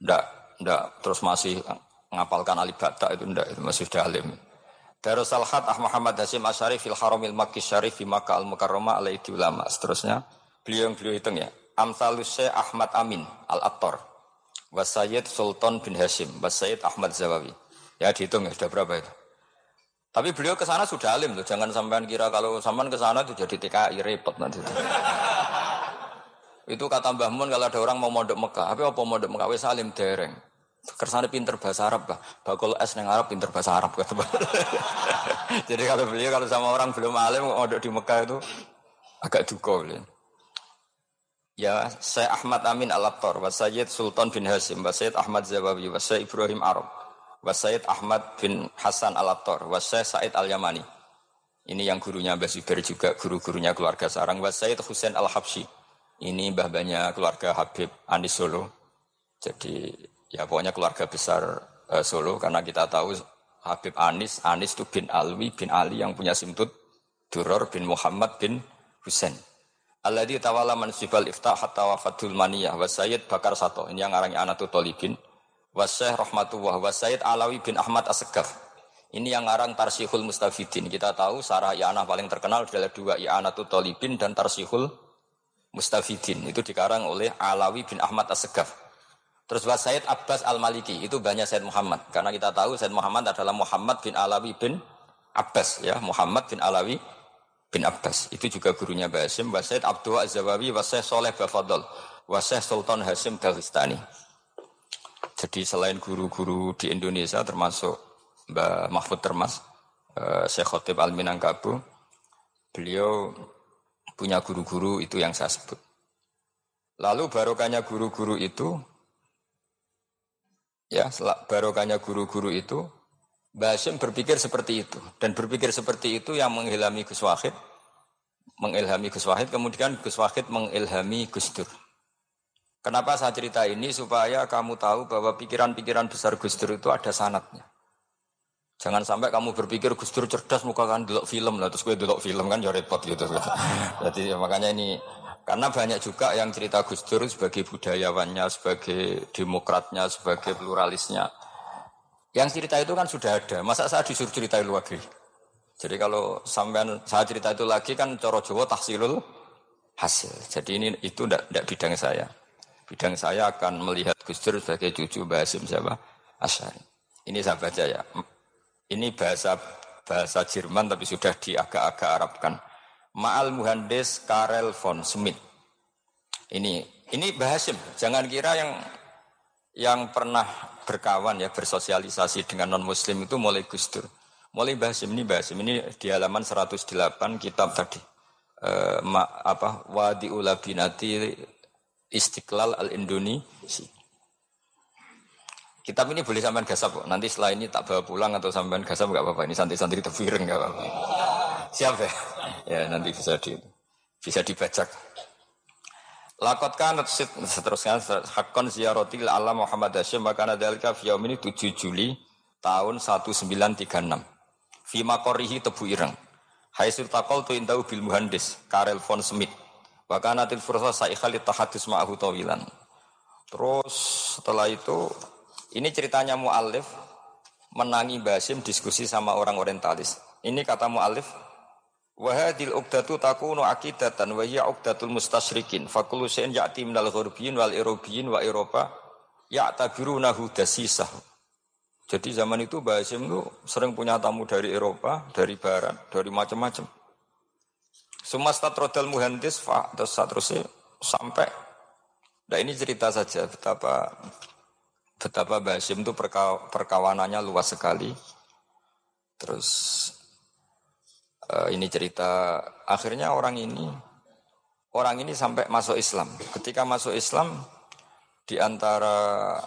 Ndak, 0.00 0.24
ndak 0.64 1.04
terus 1.04 1.20
masih 1.20 1.60
ngapalkan 2.08 2.56
alif 2.56 2.80
bata 2.80 3.12
itu 3.12 3.28
ndak, 3.28 3.46
itu 3.52 3.60
masih 3.60 3.84
sudah 3.84 4.08
alim. 4.08 4.24
Darus 4.98 5.30
Salhat 5.30 5.62
Ah 5.62 5.78
Muhammad 5.78 6.18
Hashim 6.18 6.42
Asyari 6.42 6.74
fil 6.74 6.94
Haramil 6.98 7.30
Makki 7.30 7.62
Syarif 7.62 8.02
fi 8.02 8.04
Makkah 8.04 8.42
Al 8.42 8.46
Mukarramah 8.50 8.98
alaihi 8.98 9.30
ulama. 9.30 9.62
Seterusnya, 9.70 10.26
beliau 10.66 10.90
yang 10.90 10.94
beliau 10.98 11.14
hitung 11.14 11.38
ya. 11.38 11.46
Amsalus 11.78 12.42
Ahmad 12.42 12.90
Amin 12.98 13.22
Al-Attar. 13.46 14.02
Wasayyid 14.74 15.30
Sultan 15.30 15.78
bin 15.78 15.94
Hashim 15.94 16.26
Wasayyid 16.42 16.82
Ahmad 16.82 17.14
Zawawi. 17.14 17.54
Ya 18.02 18.10
dihitung 18.10 18.42
ya 18.42 18.50
sudah 18.50 18.66
berapa 18.66 18.98
itu? 18.98 19.12
Tapi 20.10 20.34
beliau 20.34 20.58
ke 20.58 20.66
sana 20.66 20.82
sudah 20.82 21.14
alim 21.14 21.38
tuh 21.38 21.46
Jangan 21.46 21.70
sampean 21.70 22.02
kira 22.02 22.26
kalau 22.34 22.58
sampean 22.58 22.90
ke 22.90 22.98
sana 22.98 23.22
itu 23.22 23.38
jadi 23.38 23.54
TKI 23.54 24.02
repot 24.02 24.34
nanti. 24.42 24.58
Itu. 24.58 24.72
itu 26.74 26.84
kata 26.90 27.14
Mbah 27.14 27.30
Mun 27.30 27.46
kalau 27.54 27.66
ada 27.70 27.78
orang 27.78 27.96
mau 28.02 28.10
mondok 28.10 28.34
Mekah 28.34 28.74
Apa 28.74 28.90
apa 28.90 29.02
mondok 29.06 29.30
Mekah? 29.30 29.46
Wes 29.46 29.62
alim 29.62 29.94
dereng 29.94 30.34
Kersane 30.84 31.28
pinter 31.28 31.60
bahasa 31.60 31.90
Arab 31.90 32.08
bah. 32.08 32.18
Bakul 32.46 32.72
es 32.80 32.96
neng 32.96 33.10
Arab 33.10 33.28
pinter 33.28 33.50
bahasa 33.52 33.76
Arab 33.76 33.92
kata 33.92 34.14
Jadi 35.68 35.82
kalau 35.84 36.08
beliau 36.08 36.32
kalau 36.32 36.46
sama 36.48 36.72
orang 36.72 36.94
belum 36.94 37.12
alim 37.12 37.44
mondok 37.44 37.80
di 37.82 37.90
Mekah 37.92 38.18
itu 38.24 38.36
agak 39.20 39.44
duka 39.50 39.84
beliau. 39.84 40.04
Ya, 41.58 41.90
saya 41.98 42.30
Ahmad 42.30 42.62
Amin 42.70 42.94
Al-Attar, 42.94 43.34
wa 43.42 43.50
Sayyid 43.50 43.90
Sultan 43.90 44.30
bin 44.30 44.46
Hasim, 44.46 44.78
wa 44.78 44.94
Sayyid 44.94 45.18
Ahmad 45.18 45.42
Zawawi, 45.42 45.90
wa 45.90 45.98
Sayyid 45.98 46.30
Ibrahim 46.30 46.62
Arab, 46.62 46.86
wa 47.42 47.50
Sayyid 47.50 47.82
Ahmad 47.90 48.38
bin 48.38 48.70
Hasan 48.78 49.18
Al-Attar, 49.18 49.66
wa 49.66 49.82
Sayyid 49.82 50.06
Said 50.06 50.32
Al-Yamani. 50.38 50.86
Ini 51.66 51.82
yang 51.82 51.98
gurunya 51.98 52.38
Mbah 52.38 52.46
Zubair 52.46 52.78
juga, 52.78 53.18
guru-gurunya 53.18 53.74
keluarga 53.74 54.06
sarang, 54.06 54.38
wa 54.38 54.54
Sayyid 54.54 54.86
Husain 54.86 55.18
Al-Habsyi. 55.18 55.66
Ini 56.18 56.54
mbah-mbahnya 56.54 57.10
keluarga 57.14 57.54
Habib 57.54 57.90
Anis 58.06 58.38
Solo. 58.38 58.70
Jadi 59.38 59.90
ya 60.28 60.44
pokoknya 60.44 60.72
keluarga 60.72 61.08
besar 61.08 61.42
uh, 61.92 62.04
Solo, 62.04 62.36
karena 62.36 62.60
kita 62.60 62.88
tahu 62.88 63.16
Habib 63.64 63.94
Anis, 63.98 64.40
Anis 64.44 64.76
itu 64.76 64.84
bin 64.88 65.08
Alwi, 65.10 65.52
bin 65.52 65.68
Ali 65.68 66.00
yang 66.00 66.14
punya 66.14 66.32
simtut, 66.32 66.72
Duror 67.28 67.68
bin 67.68 67.84
Muhammad 67.84 68.40
bin 68.40 68.62
Husain. 69.04 69.36
Alladhi 70.06 70.40
tawala 70.40 70.78
mansibal 70.78 71.26
iftah 71.28 71.58
hatta 71.58 71.84
wafatul 71.84 72.32
maniyah 72.32 72.72
wa 72.78 72.88
Sayyid 72.88 73.28
Bakar 73.28 73.52
Sato. 73.58 73.90
Ini 73.90 74.08
yang 74.08 74.14
arangnya 74.16 74.46
Anatu 74.46 74.70
Tolibin. 74.70 75.12
Wa 75.74 75.84
Syekh 75.84 76.16
Rahmatullah 76.16 76.80
wa 76.80 76.88
Sayyid 76.88 77.20
Alawi 77.20 77.60
bin 77.60 77.76
Ahmad 77.76 78.08
Asegaf. 78.08 78.56
Ini 79.12 79.36
yang 79.36 79.44
ngarang 79.44 79.76
Tarsihul 79.76 80.24
Mustafidin. 80.24 80.88
Kita 80.88 81.12
tahu 81.12 81.44
sarah 81.44 81.76
I'anah 81.76 82.08
paling 82.08 82.24
terkenal 82.24 82.64
adalah 82.64 82.88
dua 82.88 83.20
I'anatu 83.20 83.68
Tolibin 83.68 84.16
dan 84.16 84.32
Tarsihul 84.32 84.88
Mustafidin. 85.76 86.46
Itu 86.48 86.64
dikarang 86.64 87.04
oleh 87.04 87.28
Alawi 87.36 87.84
bin 87.84 88.00
Ahmad 88.00 88.32
Asegaf. 88.32 88.87
Terus 89.48 89.64
wa 89.64 89.80
Sayyid 89.80 90.04
Abbas 90.04 90.44
Al-Maliki. 90.44 91.00
Itu 91.00 91.24
banyak 91.24 91.48
Sayyid 91.48 91.64
Muhammad. 91.64 92.04
Karena 92.12 92.28
kita 92.28 92.52
tahu 92.52 92.76
Sayyid 92.76 92.92
Muhammad 92.92 93.32
adalah 93.32 93.56
Muhammad 93.56 93.96
bin 94.04 94.12
Alawi 94.12 94.52
bin 94.52 94.76
Abbas. 95.32 95.80
ya 95.80 95.96
Muhammad 96.04 96.44
bin 96.52 96.60
Alawi 96.60 97.00
bin 97.72 97.84
Abbas. 97.84 98.32
Itu 98.32 98.48
juga 98.48 98.72
gurunya 98.72 99.08
Basim, 99.08 99.52
Wasaid 99.52 99.84
Abdul 99.84 100.20
Az-Zawawi, 100.20 100.72
Wasaid 100.72 101.04
Soleh 101.04 101.32
Bafadol, 101.36 101.84
Wasaid 102.28 102.64
Sultan 102.64 103.04
Hasim 103.04 103.36
Dagestani. 103.36 103.96
Jadi 105.38 105.62
selain 105.62 106.02
guru-guru 106.02 106.74
di 106.74 106.90
Indonesia 106.90 107.44
termasuk 107.46 107.94
Mbak 108.50 108.90
Mahfud 108.90 109.20
Termas, 109.22 109.62
uh, 110.18 110.48
Syekh 110.50 110.66
Khotib 110.66 110.98
Al-Minangkabu, 110.98 111.78
beliau 112.74 113.30
punya 114.18 114.42
guru-guru 114.42 114.98
itu 114.98 115.20
yang 115.20 115.30
saya 115.30 115.52
sebut. 115.52 115.78
Lalu 116.98 117.30
barokahnya 117.30 117.86
guru-guru 117.86 118.34
itu, 118.34 118.82
ya 120.88 121.12
barokahnya 121.48 122.00
guru-guru 122.00 122.52
itu, 122.52 122.88
Basim 123.58 123.96
berpikir 123.96 124.36
seperti 124.36 124.84
itu 124.86 125.00
dan 125.18 125.32
berpikir 125.32 125.72
seperti 125.72 126.20
itu 126.20 126.36
yang 126.36 126.52
mengilhami 126.52 127.02
Gus 127.02 127.24
Wahid, 127.24 127.50
mengilhami 128.60 129.08
Gus 129.08 129.24
Wahid, 129.24 129.48
kemudian 129.48 129.96
Gus 129.98 130.14
Wahid 130.14 130.46
mengilhami 130.52 131.26
Gus 131.26 131.50
Dur. 131.56 131.66
Kenapa 132.78 133.18
saya 133.18 133.34
cerita 133.34 133.66
ini 133.66 133.90
supaya 133.90 134.46
kamu 134.46 134.78
tahu 134.78 135.10
bahwa 135.10 135.34
pikiran-pikiran 135.34 136.06
besar 136.06 136.38
Gus 136.38 136.54
Dur 136.54 136.78
itu 136.78 136.92
ada 136.92 137.10
sanatnya. 137.10 137.66
Jangan 138.78 139.02
sampai 139.02 139.34
kamu 139.34 139.58
berpikir 139.58 139.98
Gus 139.98 140.14
Dur 140.14 140.30
cerdas 140.30 140.62
muka 140.62 140.86
kan 140.86 141.02
dulu 141.02 141.26
film 141.26 141.58
lah 141.58 141.66
terus 141.66 141.82
gue 141.82 141.98
dulu 141.98 142.22
film 142.22 142.46
kan 142.46 142.62
ya 142.62 142.70
repot 142.70 143.02
gitu. 143.02 143.26
Jadi 144.06 144.30
ya, 144.30 144.38
makanya 144.38 144.70
ini 144.70 144.94
karena 145.48 145.72
banyak 145.72 145.96
juga 146.04 146.36
yang 146.36 146.52
cerita 146.52 146.84
Gus 146.84 147.00
Dur 147.08 147.24
sebagai 147.24 147.64
budayawannya, 147.64 148.44
sebagai 148.52 149.32
demokratnya, 149.32 150.04
sebagai 150.12 150.52
pluralisnya. 150.52 151.24
Yang 152.36 152.60
cerita 152.60 152.76
itu 152.76 152.92
kan 152.92 153.08
sudah 153.08 153.40
ada. 153.40 153.64
Masa 153.64 153.88
saya 153.88 154.04
disuruh 154.04 154.28
cerita 154.28 154.60
itu 154.60 154.68
lagi? 154.68 155.00
Jadi 155.80 155.96
kalau 155.96 156.44
sampean 156.44 157.00
saya 157.08 157.24
cerita 157.24 157.56
itu 157.56 157.64
lagi 157.64 157.96
kan 157.96 158.20
coro 158.20 158.44
Jawa 158.44 158.68
tahsilul 158.68 159.16
hasil. 159.96 160.52
Jadi 160.52 160.70
ini 160.76 160.88
itu 161.00 161.24
tidak 161.24 161.64
bidang 161.64 161.96
saya. 161.96 162.28
Bidang 162.84 163.16
saya 163.16 163.48
akan 163.48 163.88
melihat 163.88 164.20
Gus 164.28 164.44
Dur 164.44 164.60
sebagai 164.60 164.92
cucu 164.92 165.24
Basim 165.24 165.64
siapa? 165.64 165.96
Asyari. 166.44 166.84
Ini 167.24 167.40
saya 167.40 167.56
baca 167.56 167.84
ya. 167.88 168.04
Ini 168.92 169.16
bahasa 169.16 169.56
bahasa 170.04 170.44
Jerman 170.44 170.92
tapi 170.92 171.08
sudah 171.08 171.32
diagak-agak 171.40 172.10
Arabkan. 172.20 172.60
Ma'al 173.16 173.54
Muhandis 173.54 174.26
Karel 174.28 174.76
von 174.76 175.00
Smith. 175.00 175.38
Ini 176.52 176.84
ini 177.16 177.32
Basim. 177.32 177.76
Jangan 177.96 178.28
kira 178.28 178.52
yang 178.56 178.70
yang 179.78 180.12
pernah 180.12 180.44
berkawan 180.84 181.38
ya 181.38 181.48
bersosialisasi 181.48 182.44
dengan 182.44 182.76
non 182.76 182.84
muslim 182.84 183.24
itu 183.24 183.40
mulai 183.40 183.64
Gus 183.64 183.88
Dur. 183.88 184.04
Mulai 184.52 184.76
Basim 184.76 185.12
ini 185.12 185.24
Basim 185.24 185.60
ini 185.60 185.80
di 185.96 186.08
halaman 186.08 186.44
108 186.44 186.84
kitab 187.40 187.76
tadi. 187.76 188.00
Eh, 188.58 188.98
ma, 189.06 189.22
apa 189.22 189.86
Wadi 189.92 190.26
Ulabinati 190.32 191.30
Istiqlal 192.10 192.74
Al 192.74 192.90
Indonesia. 192.90 193.86
Kitab 195.84 196.12
ini 196.12 196.20
boleh 196.20 196.40
sampean 196.44 196.68
gasap 196.68 197.00
kok. 197.00 197.06
Nanti 197.08 197.32
setelah 197.32 197.56
ini 197.56 197.64
tak 197.72 197.88
bawa 197.88 198.04
pulang 198.04 198.32
atau 198.36 198.52
sampean 198.52 198.84
gasap 198.84 199.08
nggak 199.08 199.24
apa-apa. 199.24 199.48
Ini 199.48 199.54
santri-santri 199.56 200.04
tefireng 200.04 200.44
nggak 200.44 200.58
apa-apa. 200.60 200.84
Siap 201.72 201.94
ya? 202.00 202.12
Ya 202.68 202.80
nanti 202.88 203.16
bisa 203.16 203.40
di 203.40 203.56
bisa 204.20 204.44
dibacak. 204.44 204.88
Lakot 206.38 206.76
kan 206.78 207.00
seterusnya 207.02 207.98
hakon 208.30 208.70
ziaroti 208.70 209.18
ala 209.26 209.56
Muhammad 209.56 209.90
Hashim 209.96 210.22
maka 210.22 210.46
nadalika 210.46 210.94
fiyaum 210.94 211.24
ini 211.26 211.40
7 211.40 211.74
Juli 211.74 212.14
tahun 212.62 213.02
1936. 213.02 213.88
Fima 214.86 215.18
korihi 215.24 215.58
tebu 215.58 215.88
ireng. 215.90 216.14
Hai 216.76 216.94
surtakol 216.94 217.42
tu 217.42 217.56
intau 217.58 217.82
bil 217.82 218.04
muhandis 218.04 218.60
Karel 218.70 219.02
von 219.02 219.18
Smith. 219.18 219.50
Bahkan 220.06 220.38
natil 220.38 220.62
fursa 220.62 220.94
saikhali 220.94 221.42
tahadus 221.42 221.90
ma'ahu 221.90 222.14
tawilan. 222.14 222.62
Terus 223.50 223.94
setelah 224.38 224.70
itu 224.70 225.10
ini 225.74 225.90
ceritanya 225.90 226.36
mu'alif 226.36 226.86
menangi 227.74 228.22
Basim 228.22 228.62
diskusi 228.62 229.10
sama 229.10 229.34
orang 229.34 229.58
orientalis. 229.58 230.20
Ini 230.46 230.62
kata 230.62 230.86
mu'alif 230.86 231.26
Wahadil 232.18 232.74
uqdatu 232.74 233.14
takunu 233.22 233.62
akidatan 233.62 234.34
wa 234.34 234.42
hiya 234.42 234.66
uqdatul 234.66 235.14
mustasyrikin. 235.14 235.86
Fakulu 235.86 236.26
syai'in 236.26 236.50
ya'ti 236.50 236.82
minal 236.82 237.14
ghurbiyin 237.14 237.54
wal 237.54 237.70
Erobiyin 237.70 238.26
wa 238.26 238.42
Eropa 238.42 238.90
dasisah. 240.50 241.08
Jadi 242.08 242.32
zaman 242.32 242.64
itu 242.64 242.80
Mbah 242.80 243.04
Hashim 243.04 243.28
itu 243.28 243.44
sering 243.68 243.92
punya 243.92 244.16
tamu 244.16 244.48
dari 244.48 244.72
Eropa, 244.72 245.28
dari 245.30 245.60
Barat, 245.60 246.08
dari 246.08 246.32
macam-macam. 246.32 246.88
Semua 248.24 248.52
statrodal 248.56 249.04
muhandis, 249.04 249.60
fa, 249.60 249.92
terus 249.92 250.16
seterusnya 250.16 250.64
sampai. 251.04 251.48
Nah 252.48 252.58
ini 252.58 252.72
cerita 252.72 253.12
saja 253.12 253.44
betapa 253.44 254.08
betapa 255.20 255.60
Mbah 255.60 255.76
Hashim 255.76 256.00
itu 256.00 256.16
perkawanannya 256.72 257.44
luas 257.44 257.76
sekali. 257.76 258.10
Terus 259.36 259.68
uh, 261.52 261.68
ini 261.72 261.88
cerita 261.88 262.60
akhirnya 262.84 263.32
orang 263.32 263.56
ini 263.56 263.88
orang 264.96 265.20
ini 265.20 265.32
sampai 265.36 265.68
masuk 265.68 265.98
Islam. 265.98 266.28
Ketika 266.54 266.82
masuk 266.82 267.12
Islam 267.12 267.62
di 268.48 268.56
antara 268.56 269.58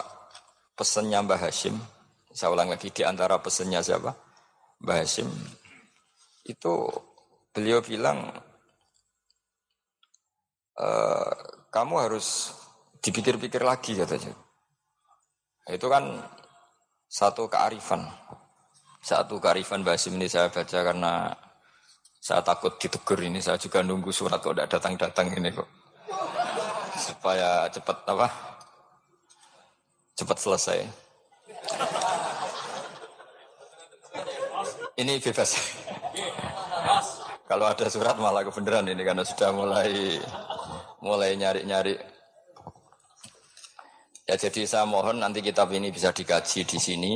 pesannya 0.74 1.22
Mbah 1.22 1.40
Hashim, 1.40 1.78
saya 2.34 2.50
ulang 2.50 2.74
lagi 2.74 2.90
di 2.90 3.06
antara 3.06 3.38
pesannya 3.38 3.80
siapa? 3.86 4.12
Mbah 4.82 4.98
Hashim 4.98 5.30
itu 6.50 6.90
beliau 7.54 7.86
bilang 7.86 8.34
e, 10.74 10.88
kamu 11.70 11.96
harus 12.02 12.58
dipikir-pikir 13.00 13.62
lagi 13.62 13.94
katanya. 13.94 14.34
Itu 15.70 15.88
kan 15.88 16.18
satu 17.06 17.46
kearifan. 17.46 18.10
Satu 19.02 19.38
kearifan 19.38 19.86
Mbah 19.86 19.94
Hashim 19.94 20.18
ini 20.18 20.26
saya 20.26 20.50
baca 20.50 20.80
karena 20.82 21.30
saya 22.22 22.46
takut 22.46 22.78
ditegur 22.78 23.18
ini, 23.18 23.42
saya 23.42 23.58
juga 23.58 23.82
nunggu 23.82 24.14
surat 24.14 24.38
kok 24.38 24.54
tidak 24.54 24.70
datang-datang 24.70 25.34
ini 25.34 25.50
kok. 25.50 25.66
Supaya 27.02 27.66
cepat 27.74 27.98
apa? 28.06 28.30
Cepat 30.14 30.38
selesai. 30.38 30.80
Ini 35.02 35.18
bebas. 35.18 35.58
Kalau 37.50 37.66
ada 37.66 37.90
surat 37.90 38.14
malah 38.22 38.46
kebenaran 38.46 38.86
ini 38.86 39.02
karena 39.02 39.26
sudah 39.26 39.50
mulai 39.50 40.22
mulai 41.02 41.34
nyari-nyari. 41.34 41.98
Ya 44.30 44.38
jadi 44.38 44.70
saya 44.70 44.86
mohon 44.86 45.26
nanti 45.26 45.42
kitab 45.42 45.74
ini 45.74 45.90
bisa 45.90 46.14
dikaji 46.14 46.70
di 46.70 46.78
sini. 46.78 47.14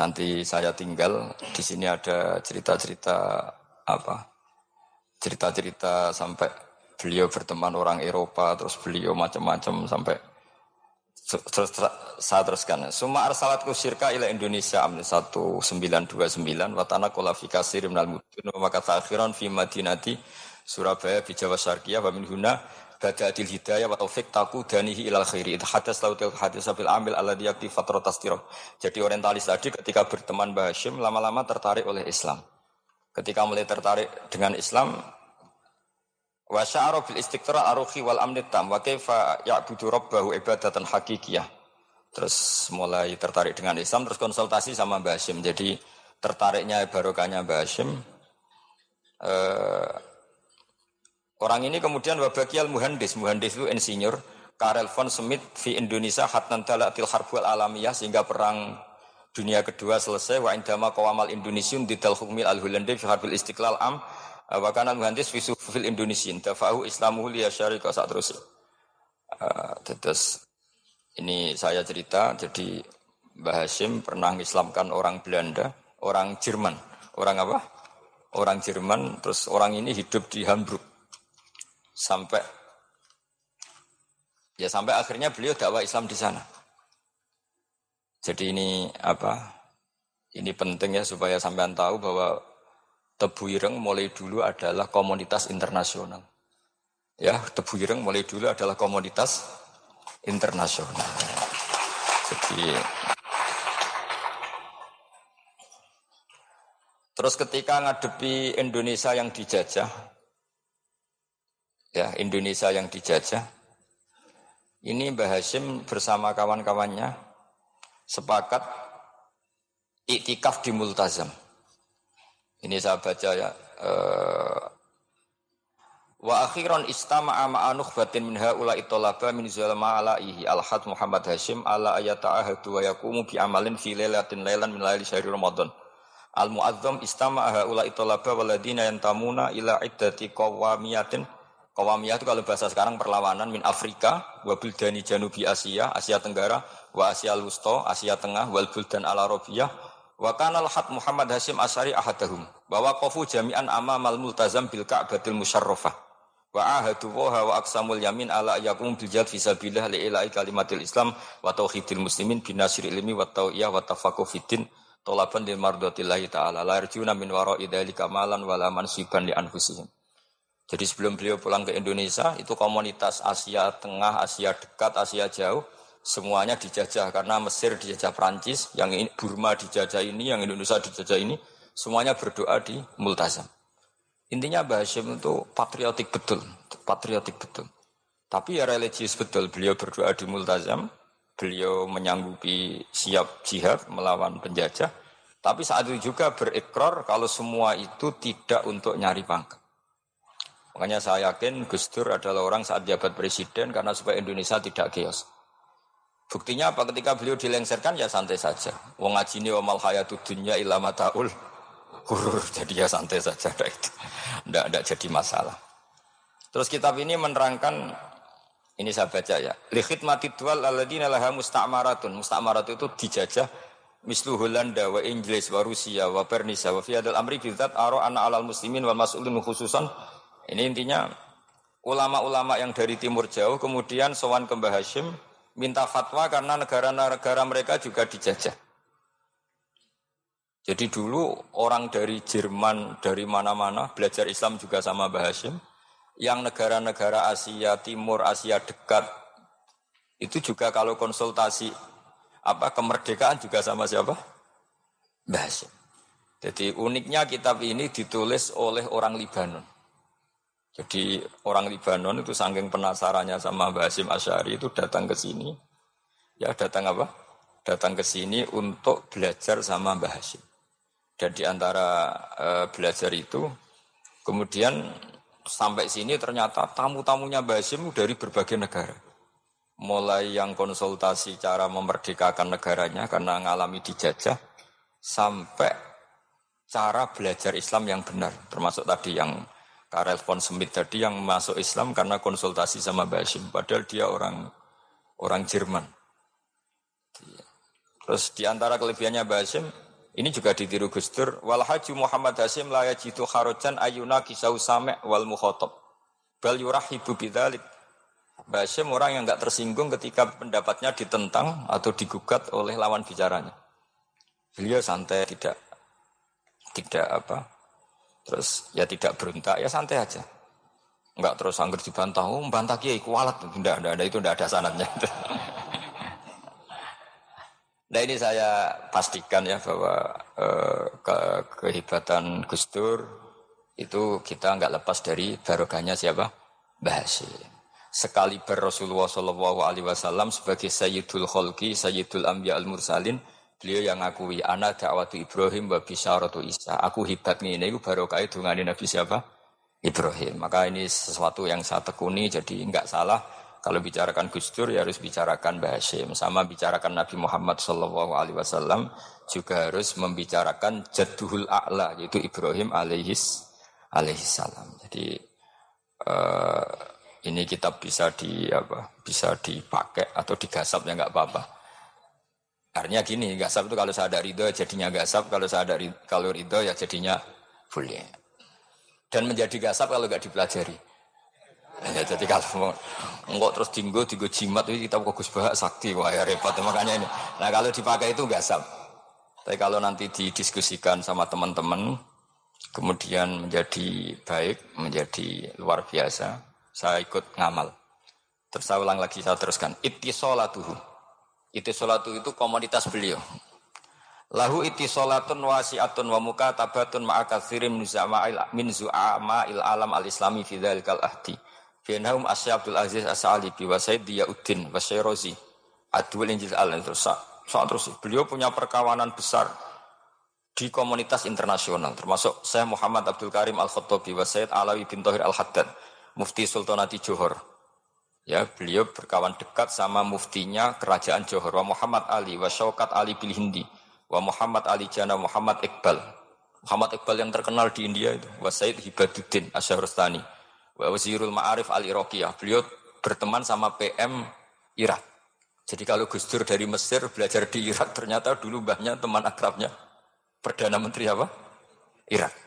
Nanti 0.00 0.48
saya 0.48 0.72
tinggal 0.72 1.36
di 1.52 1.60
sini 1.60 1.84
ada 1.84 2.40
cerita-cerita 2.40 3.46
apa 3.84 4.28
cerita-cerita 5.20 6.12
sampai 6.12 6.48
beliau 7.00 7.28
berteman 7.28 7.72
orang 7.76 7.98
Eropa 8.00 8.56
terus 8.56 8.76
beliau 8.80 9.12
macam-macam 9.12 9.88
sampai 9.88 10.16
terus 11.24 11.72
saya 12.20 12.42
teruskan 12.44 12.92
Suma 12.92 13.24
arsalat 13.24 13.64
kusirka 13.64 14.12
ila 14.12 14.28
Indonesia 14.28 14.84
amni 14.84 15.00
1929 15.00 16.12
watana 16.76 17.08
kualifikasi 17.08 17.88
rimnal 17.88 18.08
mudun 18.08 18.48
maka 18.60 18.84
takhiran 18.84 19.32
fi 19.32 19.48
madinati 19.48 20.16
Surabaya 20.64 21.20
di 21.20 21.36
Jawa 21.36 21.60
Syarqiyah 21.60 22.00
wa 22.00 22.08
min 22.08 22.24
huna 22.24 22.56
adil 23.04 23.44
hidayah 23.44 23.84
wa 23.84 24.00
taufik 24.00 24.32
taku 24.32 24.64
danihi 24.64 25.04
ilal 25.04 25.28
khairi. 25.28 25.60
Hadas 25.60 26.00
lautil 26.00 26.32
hadis 26.32 26.64
sabil 26.64 26.88
amil 26.88 27.12
ala 27.12 27.36
diyakti 27.36 27.68
fatrotas 27.68 28.16
jadi 28.80 28.98
orientalis 29.04 29.44
tadi 29.44 29.68
ketika 29.68 30.08
berteman 30.08 30.56
Bahashim 30.56 30.96
lama-lama 30.96 31.44
tertarik 31.44 31.84
oleh 31.84 32.08
Islam 32.08 32.40
Ketika 33.14 33.46
mulai 33.46 33.62
tertarik 33.62 34.10
dengan 34.26 34.58
Islam, 34.58 34.98
wa 36.50 36.62
sya'ara 36.66 37.06
bil 37.06 37.14
istiqra 37.14 37.70
aruhi 37.70 38.02
wal 38.02 38.18
amnit 38.18 38.50
tam 38.50 38.74
wa 38.74 38.82
kaifa 38.82 39.46
ya'budu 39.46 39.86
rabbahu 39.86 40.34
ibadatan 40.34 40.82
hakikiyah. 40.82 41.46
Terus 42.10 42.68
mulai 42.74 43.14
tertarik 43.14 43.54
dengan 43.54 43.78
Islam, 43.78 44.06
terus 44.06 44.18
konsultasi 44.18 44.74
sama 44.74 44.98
Mbah 44.98 45.18
Hashim. 45.18 45.42
Jadi 45.42 45.78
tertariknya 46.18 46.86
barokahnya 46.90 47.42
Mbah 47.42 47.58
Hashim. 47.62 47.90
Eh, 49.22 49.94
orang 51.42 51.70
ini 51.70 51.78
kemudian 51.82 52.18
wabakial 52.18 52.66
muhandis. 52.70 53.18
Muhandis 53.18 53.58
itu 53.58 53.66
insinyur. 53.66 54.18
Karel 54.54 54.86
von 54.86 55.10
Smith 55.10 55.42
di 55.58 55.74
Indonesia 55.74 56.30
hatnan 56.30 56.62
dalatil 56.62 57.10
harbul 57.10 57.42
alamiyah 57.42 57.90
sehingga 57.90 58.22
perang 58.22 58.78
dunia 59.34 59.66
kedua 59.66 59.98
selesai 59.98 60.38
wa 60.38 60.54
indama 60.54 60.94
qawamal 60.94 61.26
indonesiun 61.26 61.90
di 61.90 61.98
hukmi 61.98 62.46
al 62.46 62.62
hulandi 62.62 62.94
fi 62.94 63.04
harbil 63.10 63.34
istiqlal 63.34 63.74
am 63.82 63.98
wa 64.46 64.70
kana 64.70 64.94
muhandis 64.94 65.34
fi 65.34 65.42
sufil 65.42 65.82
indonesiin 65.82 66.38
tafahu 66.38 66.86
islamuhu 66.86 67.34
li 67.34 67.42
syarika 67.50 67.90
saat 67.90 68.06
terus 68.06 68.38
uh, 69.42 69.74
terus 69.82 70.46
ini 71.18 71.58
saya 71.58 71.82
cerita 71.82 72.38
jadi 72.38 72.78
Mbah 73.34 73.66
Hashim 73.66 73.98
pernah 74.06 74.30
mengislamkan 74.30 74.94
orang 74.94 75.18
Belanda, 75.18 75.74
orang 76.06 76.38
Jerman. 76.38 76.78
Orang 77.18 77.42
apa? 77.42 77.58
Orang 78.38 78.62
Jerman, 78.62 79.18
terus 79.18 79.50
orang 79.50 79.74
ini 79.74 79.90
hidup 79.90 80.30
di 80.30 80.46
Hamburg. 80.46 80.82
Sampai 81.94 82.42
ya 84.54 84.70
sampai 84.70 84.94
akhirnya 84.94 85.34
beliau 85.34 85.54
dakwah 85.54 85.82
Islam 85.82 86.06
di 86.06 86.14
sana. 86.14 86.38
Jadi 88.24 88.56
ini 88.56 88.88
apa? 89.04 89.36
Ini 90.32 90.56
penting 90.56 90.96
ya 90.96 91.04
supaya 91.04 91.36
sampean 91.36 91.76
tahu 91.76 92.00
bahwa 92.00 92.40
Tebu 93.20 93.52
Ireng 93.52 93.76
mulai 93.76 94.08
dulu 94.08 94.40
adalah 94.40 94.88
komunitas 94.88 95.52
internasional. 95.52 96.24
Ya, 97.20 97.36
Tebu 97.52 97.76
Ireng 97.84 98.00
mulai 98.00 98.24
dulu 98.24 98.48
adalah 98.48 98.80
komunitas 98.80 99.44
internasional. 100.24 101.04
Jadi 102.32 102.72
Terus 107.14 107.38
ketika 107.38 107.78
ngadepi 107.78 108.58
Indonesia 108.58 109.14
yang 109.14 109.30
dijajah, 109.30 109.86
ya 111.94 112.10
Indonesia 112.18 112.74
yang 112.74 112.90
dijajah, 112.90 113.46
ini 114.82 115.14
Mbah 115.14 115.30
Hashim 115.38 115.86
bersama 115.86 116.34
kawan-kawannya 116.34 117.33
sepakat 118.04 118.62
iktikaf 120.08 120.60
di 120.60 120.70
multazam. 120.72 121.28
Ini 122.64 122.80
saya 122.80 123.00
baca 123.00 123.30
ya. 123.36 123.50
Uh, 123.80 124.64
Wa 126.24 126.48
akhiran 126.48 126.88
istama'a 126.88 127.44
ma'a 127.52 127.76
nukhbatin 127.76 128.24
min 128.24 128.40
haula 128.40 128.72
itolaba 128.80 129.28
min 129.36 129.44
zalama 129.44 130.00
alaihi 130.00 130.48
alhad 130.48 130.80
Muhammad 130.88 131.20
Hashim 131.20 131.60
ala 131.68 132.00
ayata 132.00 132.40
ahadu 132.40 132.72
wa 132.72 132.80
yakumu 132.80 133.28
bi 133.28 133.36
amalin 133.36 133.76
fi 133.76 133.92
lailatin 133.92 134.40
lailan 134.40 134.72
min 134.72 134.80
laili 134.80 135.04
syahri 135.04 135.28
Ramadan. 135.28 135.68
Al 136.32 136.48
muazzam 136.48 137.04
istama'a 137.04 137.68
haula 137.68 137.84
itolaba 137.84 138.32
waladina 138.32 138.88
yantamuna 138.88 139.52
ila 139.52 139.84
iddati 139.84 140.32
qawamiyatin 140.32 141.28
Qawamiyah 141.74 142.22
itu 142.22 142.24
kalau 142.24 142.46
bahasa 142.46 142.70
sekarang 142.70 143.02
perlawanan 143.02 143.50
min 143.50 143.58
Afrika, 143.66 144.22
wabil 144.46 144.70
dani 144.78 145.02
Janubi 145.02 145.42
Asia, 145.42 145.90
Asia 145.90 146.22
Tenggara, 146.22 146.62
wa 146.94 147.10
Asia 147.10 147.34
Lusto, 147.34 147.82
Asia 147.82 148.14
Tengah, 148.14 148.48
wal 148.54 148.70
buldan 148.70 149.02
al 149.02 149.18
Arabiyah, 149.18 149.66
wa 150.16 150.30
kanal 150.38 150.70
hat 150.70 150.88
Muhammad 150.94 151.26
Hashim 151.34 151.58
Asari 151.58 151.90
ahadahum, 151.90 152.46
bahwa 152.70 152.94
kofu 153.02 153.26
jami'an 153.26 153.66
ama 153.66 153.98
mal 153.98 154.14
multazam 154.14 154.70
bil 154.70 154.86
ka'batil 154.86 155.34
musyarrafah, 155.34 155.90
wa 156.54 156.62
ahadu 156.62 157.10
wa 157.10 157.58
aksamul 157.58 157.98
yamin 157.98 158.30
ala 158.30 158.62
yakum 158.62 158.94
bil 158.94 159.10
jad 159.10 159.26
fisabilillah 159.26 159.90
li 159.90 160.06
ilahi 160.06 160.30
kalimatil 160.30 160.78
Islam 160.86 161.10
wa 161.42 161.50
tauhidil 161.50 161.98
muslimin 161.98 162.38
bin 162.46 162.62
nasri 162.62 162.86
ilmi 162.94 163.10
wa 163.10 163.26
tauiyah 163.26 163.74
wa 163.74 163.82
tafakuh 163.82 164.22
fiddin 164.22 164.62
tolaban 165.02 165.42
lil 165.42 165.58
mardatillahi 165.58 166.30
ta'ala 166.30 166.62
la 166.62 166.78
yarjuna 166.78 167.10
min 167.18 167.26
wara'i 167.34 167.66
dzalika 167.66 168.06
malan 168.06 168.46
wala 168.46 168.70
mansiban 168.70 169.26
li 169.26 169.34
anfusihim. 169.34 169.90
Jadi 170.64 170.84
sebelum 170.88 171.18
beliau 171.20 171.36
pulang 171.36 171.60
ke 171.60 171.76
Indonesia, 171.76 172.32
itu 172.40 172.56
komunitas 172.56 173.20
Asia 173.20 173.68
Tengah, 173.76 174.24
Asia 174.24 174.56
Dekat, 174.56 174.96
Asia 174.96 175.28
Jauh, 175.28 175.60
Semuanya 176.04 176.52
dijajah 176.60 177.08
karena 177.08 177.40
Mesir 177.40 177.80
dijajah 177.80 178.12
Prancis, 178.12 178.68
yang 178.76 178.92
ini 178.92 179.08
Burma 179.16 179.56
dijajah 179.56 180.04
ini, 180.04 180.28
yang 180.28 180.44
Indonesia 180.44 180.76
dijajah 180.76 181.16
ini, 181.16 181.40
semuanya 181.72 182.12
berdoa 182.12 182.60
di 182.60 182.76
Multazam. 183.00 183.48
Intinya 184.28 184.60
Mbah 184.60 184.84
Hashim 184.84 185.16
itu 185.16 185.48
patriotik 185.56 186.12
betul, 186.12 186.44
patriotik 186.84 187.40
betul. 187.40 187.72
Tapi 188.28 188.60
ya 188.60 188.68
religius 188.68 189.16
betul, 189.16 189.48
beliau 189.48 189.80
berdoa 189.80 190.12
di 190.12 190.28
Multazam, 190.28 190.92
beliau 191.40 191.88
menyanggupi 191.88 192.84
siap 192.92 193.40
jihad 193.40 193.88
melawan 193.88 194.44
penjajah, 194.44 194.92
tapi 195.40 195.64
saat 195.64 195.88
itu 195.88 196.12
juga 196.12 196.36
berikrar 196.36 197.08
kalau 197.08 197.24
semua 197.24 197.80
itu 197.80 198.12
tidak 198.20 198.60
untuk 198.68 199.00
nyari 199.00 199.24
pangkat. 199.24 199.56
Makanya 200.76 201.00
saya 201.00 201.32
yakin 201.32 201.64
Gus 201.64 201.88
Dur 201.88 202.12
adalah 202.12 202.44
orang 202.44 202.60
saat 202.60 202.84
jabat 202.84 203.16
presiden 203.16 203.72
karena 203.72 203.96
supaya 203.96 204.20
Indonesia 204.20 204.60
tidak 204.60 204.92
chaos. 204.92 205.33
Buktinya 206.34 206.74
apa? 206.74 206.82
Ketika 206.90 207.14
beliau 207.14 207.38
dilengserkan 207.38 207.94
ya 207.94 208.10
santai 208.10 208.34
saja. 208.34 208.74
Wong 208.98 209.14
ngaji 209.14 209.38
ini 209.38 209.54
wamal 209.54 209.78
hayatu 209.78 210.18
dunya 210.26 210.58
ilama 210.58 210.90
taul 210.90 211.30
hurur. 212.10 212.42
Jadi 212.58 212.74
ya 212.74 212.90
santai 212.90 213.22
saja. 213.22 213.54
Itu. 213.70 213.90
Tidak, 214.44 214.64
tidak 214.66 214.82
jadi 214.84 215.06
masalah. 215.08 215.56
Terus 216.52 216.68
kitab 216.68 217.00
ini 217.00 217.16
menerangkan 217.16 217.96
ini 218.76 218.90
saya 218.90 219.06
baca 219.06 219.38
ya. 219.38 219.54
Mati 220.02 220.28
dual 220.34 220.60
aladina 220.66 221.06
laha 221.06 221.30
musta'maratun. 221.30 222.12
Musta'marat 222.18 222.66
itu 222.74 222.90
dijajah 222.98 223.48
mislu 224.04 224.36
Holanda 224.36 224.90
wa 224.92 225.00
Inggris 225.00 225.48
wa 225.48 225.64
Rusia 225.64 226.12
wa 226.12 226.28
Pernisa 226.28 226.76
wa 226.76 226.84
fiadal 226.84 227.16
amri 227.16 227.40
bidzat 227.40 227.72
aro 227.72 228.04
ana 228.04 228.26
alal 228.28 228.44
muslimin 228.44 228.84
wal 228.84 228.98
mas'ulin 228.98 229.38
khususan. 229.40 229.88
Ini 230.50 230.66
intinya 230.66 231.08
ulama-ulama 231.86 232.60
yang 232.60 232.76
dari 232.76 233.00
timur 233.00 233.30
jauh 233.32 233.56
kemudian 233.56 234.12
sowan 234.12 234.44
ke 234.44 234.52
Mbah 234.52 234.76
Hashim 234.76 235.08
minta 235.54 235.86
fatwa 235.86 236.26
karena 236.26 236.58
negara-negara 236.58 237.42
mereka 237.46 237.78
juga 237.78 238.06
dijajah. 238.06 238.54
Jadi 240.64 240.88
dulu 240.88 241.28
orang 241.60 241.92
dari 241.92 242.24
Jerman, 242.24 242.96
dari 243.04 243.28
mana-mana 243.28 243.92
belajar 243.92 244.24
Islam 244.24 244.56
juga 244.56 244.80
sama 244.80 245.12
Mbah 245.12 245.28
Hashim. 245.28 245.54
Yang 246.16 246.46
negara-negara 246.46 247.28
Asia 247.28 247.76
Timur, 247.82 248.24
Asia 248.24 248.62
dekat 248.62 249.04
itu 250.22 250.40
juga 250.40 250.72
kalau 250.72 250.96
konsultasi 250.96 251.68
apa 252.46 252.72
kemerdekaan 252.72 253.42
juga 253.44 253.60
sama 253.60 253.84
siapa? 253.84 254.16
Mbah 255.28 255.44
Hashim. 255.44 255.68
Jadi 256.40 256.72
uniknya 256.76 257.28
kitab 257.28 257.60
ini 257.60 257.92
ditulis 257.92 258.48
oleh 258.56 258.88
orang 258.88 259.20
Libanon. 259.20 259.73
Jadi 260.74 261.22
orang 261.46 261.70
Libanon 261.70 262.18
itu 262.18 262.34
saking 262.34 262.66
penasarannya 262.66 263.38
sama 263.38 263.70
Mbah 263.70 263.86
Hasim 263.86 264.10
Asyari 264.10 264.58
itu 264.58 264.66
datang 264.74 265.06
ke 265.06 265.14
sini. 265.14 265.54
Ya 266.34 266.50
datang 266.50 266.90
apa? 266.90 267.06
Datang 267.62 267.94
ke 267.94 268.02
sini 268.02 268.42
untuk 268.50 269.06
belajar 269.06 269.62
sama 269.62 269.94
Mbah 269.94 270.18
Hasim. 270.18 270.42
Dan 271.14 271.30
di 271.30 271.46
antara 271.46 272.10
e, 272.34 272.48
belajar 272.74 273.14
itu, 273.14 273.46
kemudian 274.26 274.82
sampai 275.46 275.86
sini 275.86 276.18
ternyata 276.18 276.66
tamu-tamunya 276.74 277.38
Mbah 277.38 277.62
Hasim 277.62 277.94
dari 277.94 278.18
berbagai 278.18 278.58
negara. 278.58 278.98
Mulai 279.78 280.34
yang 280.34 280.58
konsultasi 280.58 281.38
cara 281.38 281.70
memerdekakan 281.70 282.50
negaranya 282.50 283.06
karena 283.06 283.38
mengalami 283.38 283.78
dijajah, 283.78 284.42
sampai 284.98 285.70
cara 286.66 287.06
belajar 287.14 287.54
Islam 287.54 287.86
yang 287.86 288.02
benar. 288.02 288.34
Termasuk 288.50 288.82
tadi 288.82 289.14
yang 289.14 289.53
Karel 289.94 290.18
von 290.18 290.42
Smith 290.42 290.74
tadi 290.74 291.06
yang 291.06 291.22
masuk 291.22 291.54
Islam 291.54 291.94
karena 291.94 292.18
konsultasi 292.18 292.82
sama 292.82 293.06
Basim, 293.06 293.46
padahal 293.54 293.86
dia 293.86 294.10
orang 294.10 294.50
orang 295.22 295.46
Jerman. 295.46 295.86
Terus 298.02 298.34
di 298.34 298.42
antara 298.42 298.74
kelebihannya 298.74 299.22
Basim, 299.22 299.62
ini 300.18 300.34
juga 300.34 300.50
ditiru 300.50 300.90
Gus 300.90 301.14
Dur, 301.14 301.38
wal 301.46 301.62
haji 301.62 301.94
Muhammad 301.94 302.34
Hasim 302.34 302.74
la 302.74 302.90
yajitu 302.90 303.22
kharojan 303.22 303.78
ayuna 303.78 304.26
kisau 304.26 304.58
same 304.58 304.98
wal 305.06 305.30
mukhotob. 305.30 305.70
Bal 306.42 306.58
yurahibu 306.58 307.14
bidzalik. 307.14 307.62
Basim 308.50 308.90
orang 308.90 309.14
yang 309.14 309.22
nggak 309.22 309.46
tersinggung 309.46 309.94
ketika 309.94 310.26
pendapatnya 310.26 310.90
ditentang 310.90 311.70
atau 311.70 311.94
digugat 311.94 312.50
oleh 312.50 312.74
lawan 312.74 313.06
bicaranya. 313.06 313.54
Beliau 314.58 314.82
santai 314.82 315.22
tidak 315.22 315.54
tidak 316.74 317.06
apa 317.06 317.53
Terus 318.24 318.72
ya 318.72 318.88
tidak 318.88 319.20
berontak, 319.20 319.60
ya 319.60 319.68
santai 319.68 320.00
aja. 320.00 320.24
Enggak 321.14 321.38
terus 321.38 321.60
anggur 321.62 321.78
dibantah, 321.78 322.26
oh 322.26 322.42
bantah 322.50 322.80
kiai 322.80 322.98
kualat. 322.98 323.38
Enggak, 323.54 323.84
enggak 323.84 323.94
ada 324.00 324.04
itu, 324.04 324.18
enggak 324.18 324.34
ada 324.40 324.46
sanatnya. 324.50 324.88
nah 327.92 328.00
ini 328.02 328.18
saya 328.18 328.74
pastikan 328.90 329.46
ya 329.46 329.60
bahwa 329.62 330.10
eh, 330.40 330.84
ke, 331.04 331.16
kehebatan 331.62 332.42
Gus 332.48 332.66
Dur 332.72 333.06
itu 333.78 334.18
kita 334.24 334.58
enggak 334.58 334.72
lepas 334.80 334.98
dari 335.04 335.38
barokahnya 335.38 335.94
siapa? 335.94 336.26
Bahasi. 336.82 337.28
Sekali 337.94 338.42
ber 338.42 338.58
Rasulullah 338.58 339.06
Shallallahu 339.06 339.62
Alaihi 339.62 339.86
Wasallam 339.86 340.34
sebagai 340.34 340.66
Sayyidul 340.66 341.30
Kholki, 341.30 341.78
Sayyidul 341.78 342.26
Ambiya 342.26 342.58
Al 342.58 342.66
Mursalin, 342.66 343.22
Beliau 343.64 343.80
yang 343.80 344.04
ngakui 344.04 344.44
anak 344.44 344.84
dakwatu 344.84 345.16
Ibrahim 345.16 345.72
wa 345.72 345.80
bisyaratu 345.80 346.44
Isa. 346.44 346.76
Aku 346.84 347.00
hebat 347.08 347.40
nih 347.40 347.56
ini 347.56 347.72
baru 347.80 348.04
kait 348.04 348.28
dengan 348.28 348.52
Nabi 348.60 348.84
siapa? 348.84 349.24
Ibrahim. 349.80 350.36
Maka 350.36 350.68
ini 350.68 350.84
sesuatu 350.84 351.48
yang 351.48 351.64
saya 351.64 351.80
tekuni 351.80 352.28
jadi 352.28 352.60
enggak 352.60 352.84
salah 352.84 353.24
kalau 353.64 353.80
bicarakan 353.80 354.28
Gus 354.28 354.52
Dur 354.52 354.68
ya 354.68 354.84
harus 354.84 355.00
bicarakan 355.00 355.64
Mbah 355.64 355.80
Hashim. 355.80 356.12
Sama 356.12 356.44
bicarakan 356.44 356.92
Nabi 356.92 357.16
Muhammad 357.16 357.56
Shallallahu 357.56 358.12
Alaihi 358.12 358.36
Wasallam 358.36 358.92
juga 359.32 359.72
harus 359.72 359.96
membicarakan 359.96 360.84
Jadduhul 360.92 361.48
A'la 361.48 361.96
yaitu 361.96 362.20
Ibrahim 362.20 362.68
alaihis 362.68 363.48
alaihissalam. 363.96 364.76
Jadi 364.84 365.16
uh, 366.04 366.68
ini 367.24 367.48
kitab 367.48 367.80
bisa 367.80 368.12
di 368.12 368.44
apa 368.52 368.92
bisa 369.00 369.32
dipakai 369.40 370.12
atau 370.12 370.36
digasap 370.36 370.84
ya 370.84 370.92
nggak 371.00 371.12
apa-apa. 371.16 371.53
Artinya 372.74 373.06
gini, 373.06 373.38
gasap 373.38 373.70
itu 373.70 373.78
kalau 373.78 373.94
saya 373.94 374.10
ada 374.10 374.18
ridho 374.18 374.50
jadinya 374.50 374.90
gasap, 374.90 375.30
kalau 375.30 375.46
saya 375.46 375.62
ada 375.62 375.78
ridho, 375.78 375.94
kalau 376.10 376.34
ridho 376.34 376.58
ya 376.58 376.74
jadinya 376.74 377.14
boleh. 377.70 378.02
Dan 379.06 379.30
menjadi 379.30 379.70
gasap 379.70 379.94
kalau 379.94 380.10
nggak 380.10 380.26
dipelajari. 380.26 380.74
Ya, 381.94 382.02
jadi 382.02 382.26
kalau 382.26 382.74
enggak 383.30 383.50
terus 383.54 383.70
dinggo, 383.70 384.02
dinggo 384.02 384.26
jimat 384.26 384.66
itu 384.66 384.90
kita 384.90 384.98
fokus 384.98 385.30
bahas 385.30 385.54
sakti, 385.54 385.94
wah 385.94 386.10
ya 386.10 386.26
repot 386.26 386.50
makanya 386.66 386.98
ini. 386.98 387.06
Nah 387.38 387.48
kalau 387.54 387.70
dipakai 387.70 388.10
itu 388.10 388.26
gasap. 388.26 388.66
Tapi 389.46 389.54
kalau 389.54 389.78
nanti 389.78 390.10
didiskusikan 390.10 390.98
sama 390.98 391.30
teman-teman, 391.30 391.94
kemudian 392.74 393.46
menjadi 393.46 394.18
baik, 394.26 394.74
menjadi 394.82 395.54
luar 395.62 395.86
biasa, 395.86 396.42
saya 396.74 396.98
ikut 396.98 397.38
ngamal. 397.38 397.70
Terus 398.50 398.66
saya 398.66 398.82
ulang 398.82 398.98
lagi, 398.98 399.22
saya 399.22 399.38
teruskan. 399.38 399.78
Ittisolatuhu 399.78 400.93
itu 401.54 401.70
solatu 401.70 402.10
itu 402.10 402.34
komoditas 402.34 402.90
beliau. 402.90 403.22
Lahu 404.34 404.66
iti 404.66 404.90
solatun 404.90 405.38
wasiatun 405.38 406.10
wa 406.10 406.18
mukatabatun 406.18 407.06
ma'akatsirin 407.06 407.70
min 407.70 407.86
zu'ama'il 408.68 409.60
alam 409.62 409.90
al-islami 409.94 410.42
fi 410.42 410.58
dhalikal 410.58 410.98
ahdi. 410.98 411.38
Fianahum 411.84 412.24
Asy 412.24 412.48
Abdul 412.48 412.80
Aziz 412.80 413.04
As-Sa'alibi 413.04 413.68
wa 413.68 413.76
Sayyid 413.76 414.08
Diyauddin 414.08 414.72
wa 414.72 414.80
Syairozi 414.80 415.36
Adwil 415.92 416.32
Injil 416.32 416.56
al 416.56 416.72
terus 416.80 417.04
soal 417.44 417.68
terus 417.68 417.92
beliau 418.00 418.24
punya 418.24 418.48
perkawanan 418.48 419.12
besar 419.12 419.52
di 420.56 420.72
komunitas 420.72 421.28
internasional 421.28 421.92
termasuk 421.92 422.40
Syekh 422.40 422.64
Muhammad 422.64 423.04
Abdul 423.04 423.28
Karim 423.28 423.60
Al-Khattabi 423.60 424.16
wa 424.16 424.24
Sayyid 424.24 424.48
Alawi 424.48 424.88
bin 424.88 425.04
Tohir 425.04 425.20
Al-Haddad 425.20 425.68
Mufti 426.16 426.48
Sultanati 426.48 426.96
Johor 427.04 427.36
Ya, 428.24 428.48
beliau 428.48 428.88
berkawan 428.88 429.36
dekat 429.36 429.68
sama 429.68 430.00
muftinya 430.00 430.80
kerajaan 430.80 431.28
Johor, 431.28 431.52
wa 431.60 431.76
Muhammad 431.76 432.08
Ali, 432.08 432.40
wa 432.40 432.48
Syaukat 432.48 432.88
Ali 432.96 433.12
bil 433.20 433.36
Hindi, 433.36 433.60
wa 434.08 434.24
Muhammad 434.24 434.64
Ali 434.64 434.88
Jana, 434.88 435.12
Muhammad 435.20 435.60
Iqbal. 435.60 436.00
Muhammad 436.64 436.96
Iqbal 436.96 437.16
yang 437.20 437.28
terkenal 437.28 437.68
di 437.68 437.84
India 437.84 438.16
itu, 438.16 438.24
wa 438.40 438.48
Said 438.48 438.80
Hibaduddin 438.80 439.52
Asyarustani, 439.52 440.24
wa 440.80 440.88
Wazirul 440.88 441.28
Ma'arif 441.28 441.68
Ali 441.68 441.92
Rokiyah. 441.92 442.32
Beliau 442.40 442.64
berteman 443.04 443.44
sama 443.44 443.76
PM 443.76 444.24
Irak. 444.80 445.04
Jadi 445.68 445.84
kalau 445.84 446.08
Gus 446.08 446.24
Dur 446.24 446.48
dari 446.48 446.64
Mesir 446.64 447.04
belajar 447.12 447.44
di 447.48 447.68
Irak, 447.68 447.92
ternyata 447.92 448.40
dulu 448.40 448.64
mbahnya 448.64 448.96
teman 448.96 449.24
akrabnya 449.24 449.68
Perdana 450.44 450.76
Menteri 450.76 451.08
apa? 451.08 451.24
Irak. 452.08 452.43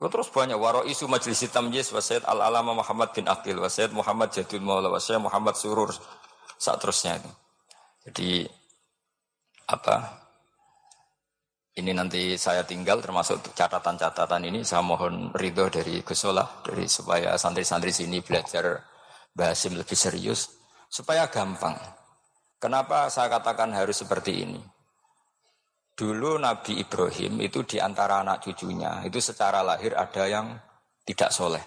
Terus 0.00 0.32
banyak 0.32 0.56
waro 0.56 0.80
isu 0.88 1.04
majelis 1.12 1.44
tamjiz 1.52 1.92
wasyid 1.92 2.24
al 2.24 2.40
alama 2.40 2.72
Muhammad 2.72 3.12
bin 3.12 3.28
Akil 3.28 3.60
wasyid 3.60 3.92
Muhammad 3.92 4.32
Jadul 4.32 4.64
Maula 4.64 4.88
Muhammad 5.20 5.54
Surur 5.60 5.92
saat 6.56 6.80
terusnya 6.80 7.20
itu. 7.20 7.30
Jadi 8.08 8.30
apa 9.68 10.20
ini 11.76 11.92
nanti 11.92 12.34
saya 12.40 12.64
tinggal 12.64 13.04
termasuk 13.04 13.52
catatan-catatan 13.52 14.42
ini 14.48 14.64
saya 14.64 14.80
mohon 14.80 15.36
ridho 15.36 15.68
dari 15.68 16.00
Gusola 16.00 16.48
dari 16.64 16.88
supaya 16.88 17.36
santri-santri 17.36 17.92
sini 17.92 18.24
belajar 18.24 18.80
bahasim 19.36 19.76
lebih 19.76 19.94
serius 19.94 20.48
supaya 20.88 21.28
gampang. 21.28 21.76
Kenapa 22.56 23.12
saya 23.12 23.28
katakan 23.36 23.72
harus 23.76 24.00
seperti 24.00 24.48
ini? 24.48 24.60
Dulu 26.00 26.40
Nabi 26.40 26.80
Ibrahim 26.80 27.44
itu 27.44 27.60
di 27.68 27.76
antara 27.76 28.24
anak 28.24 28.40
cucunya, 28.40 29.04
itu 29.04 29.20
secara 29.20 29.60
lahir 29.60 29.92
ada 29.92 30.24
yang 30.24 30.56
tidak 31.04 31.28
soleh. 31.28 31.60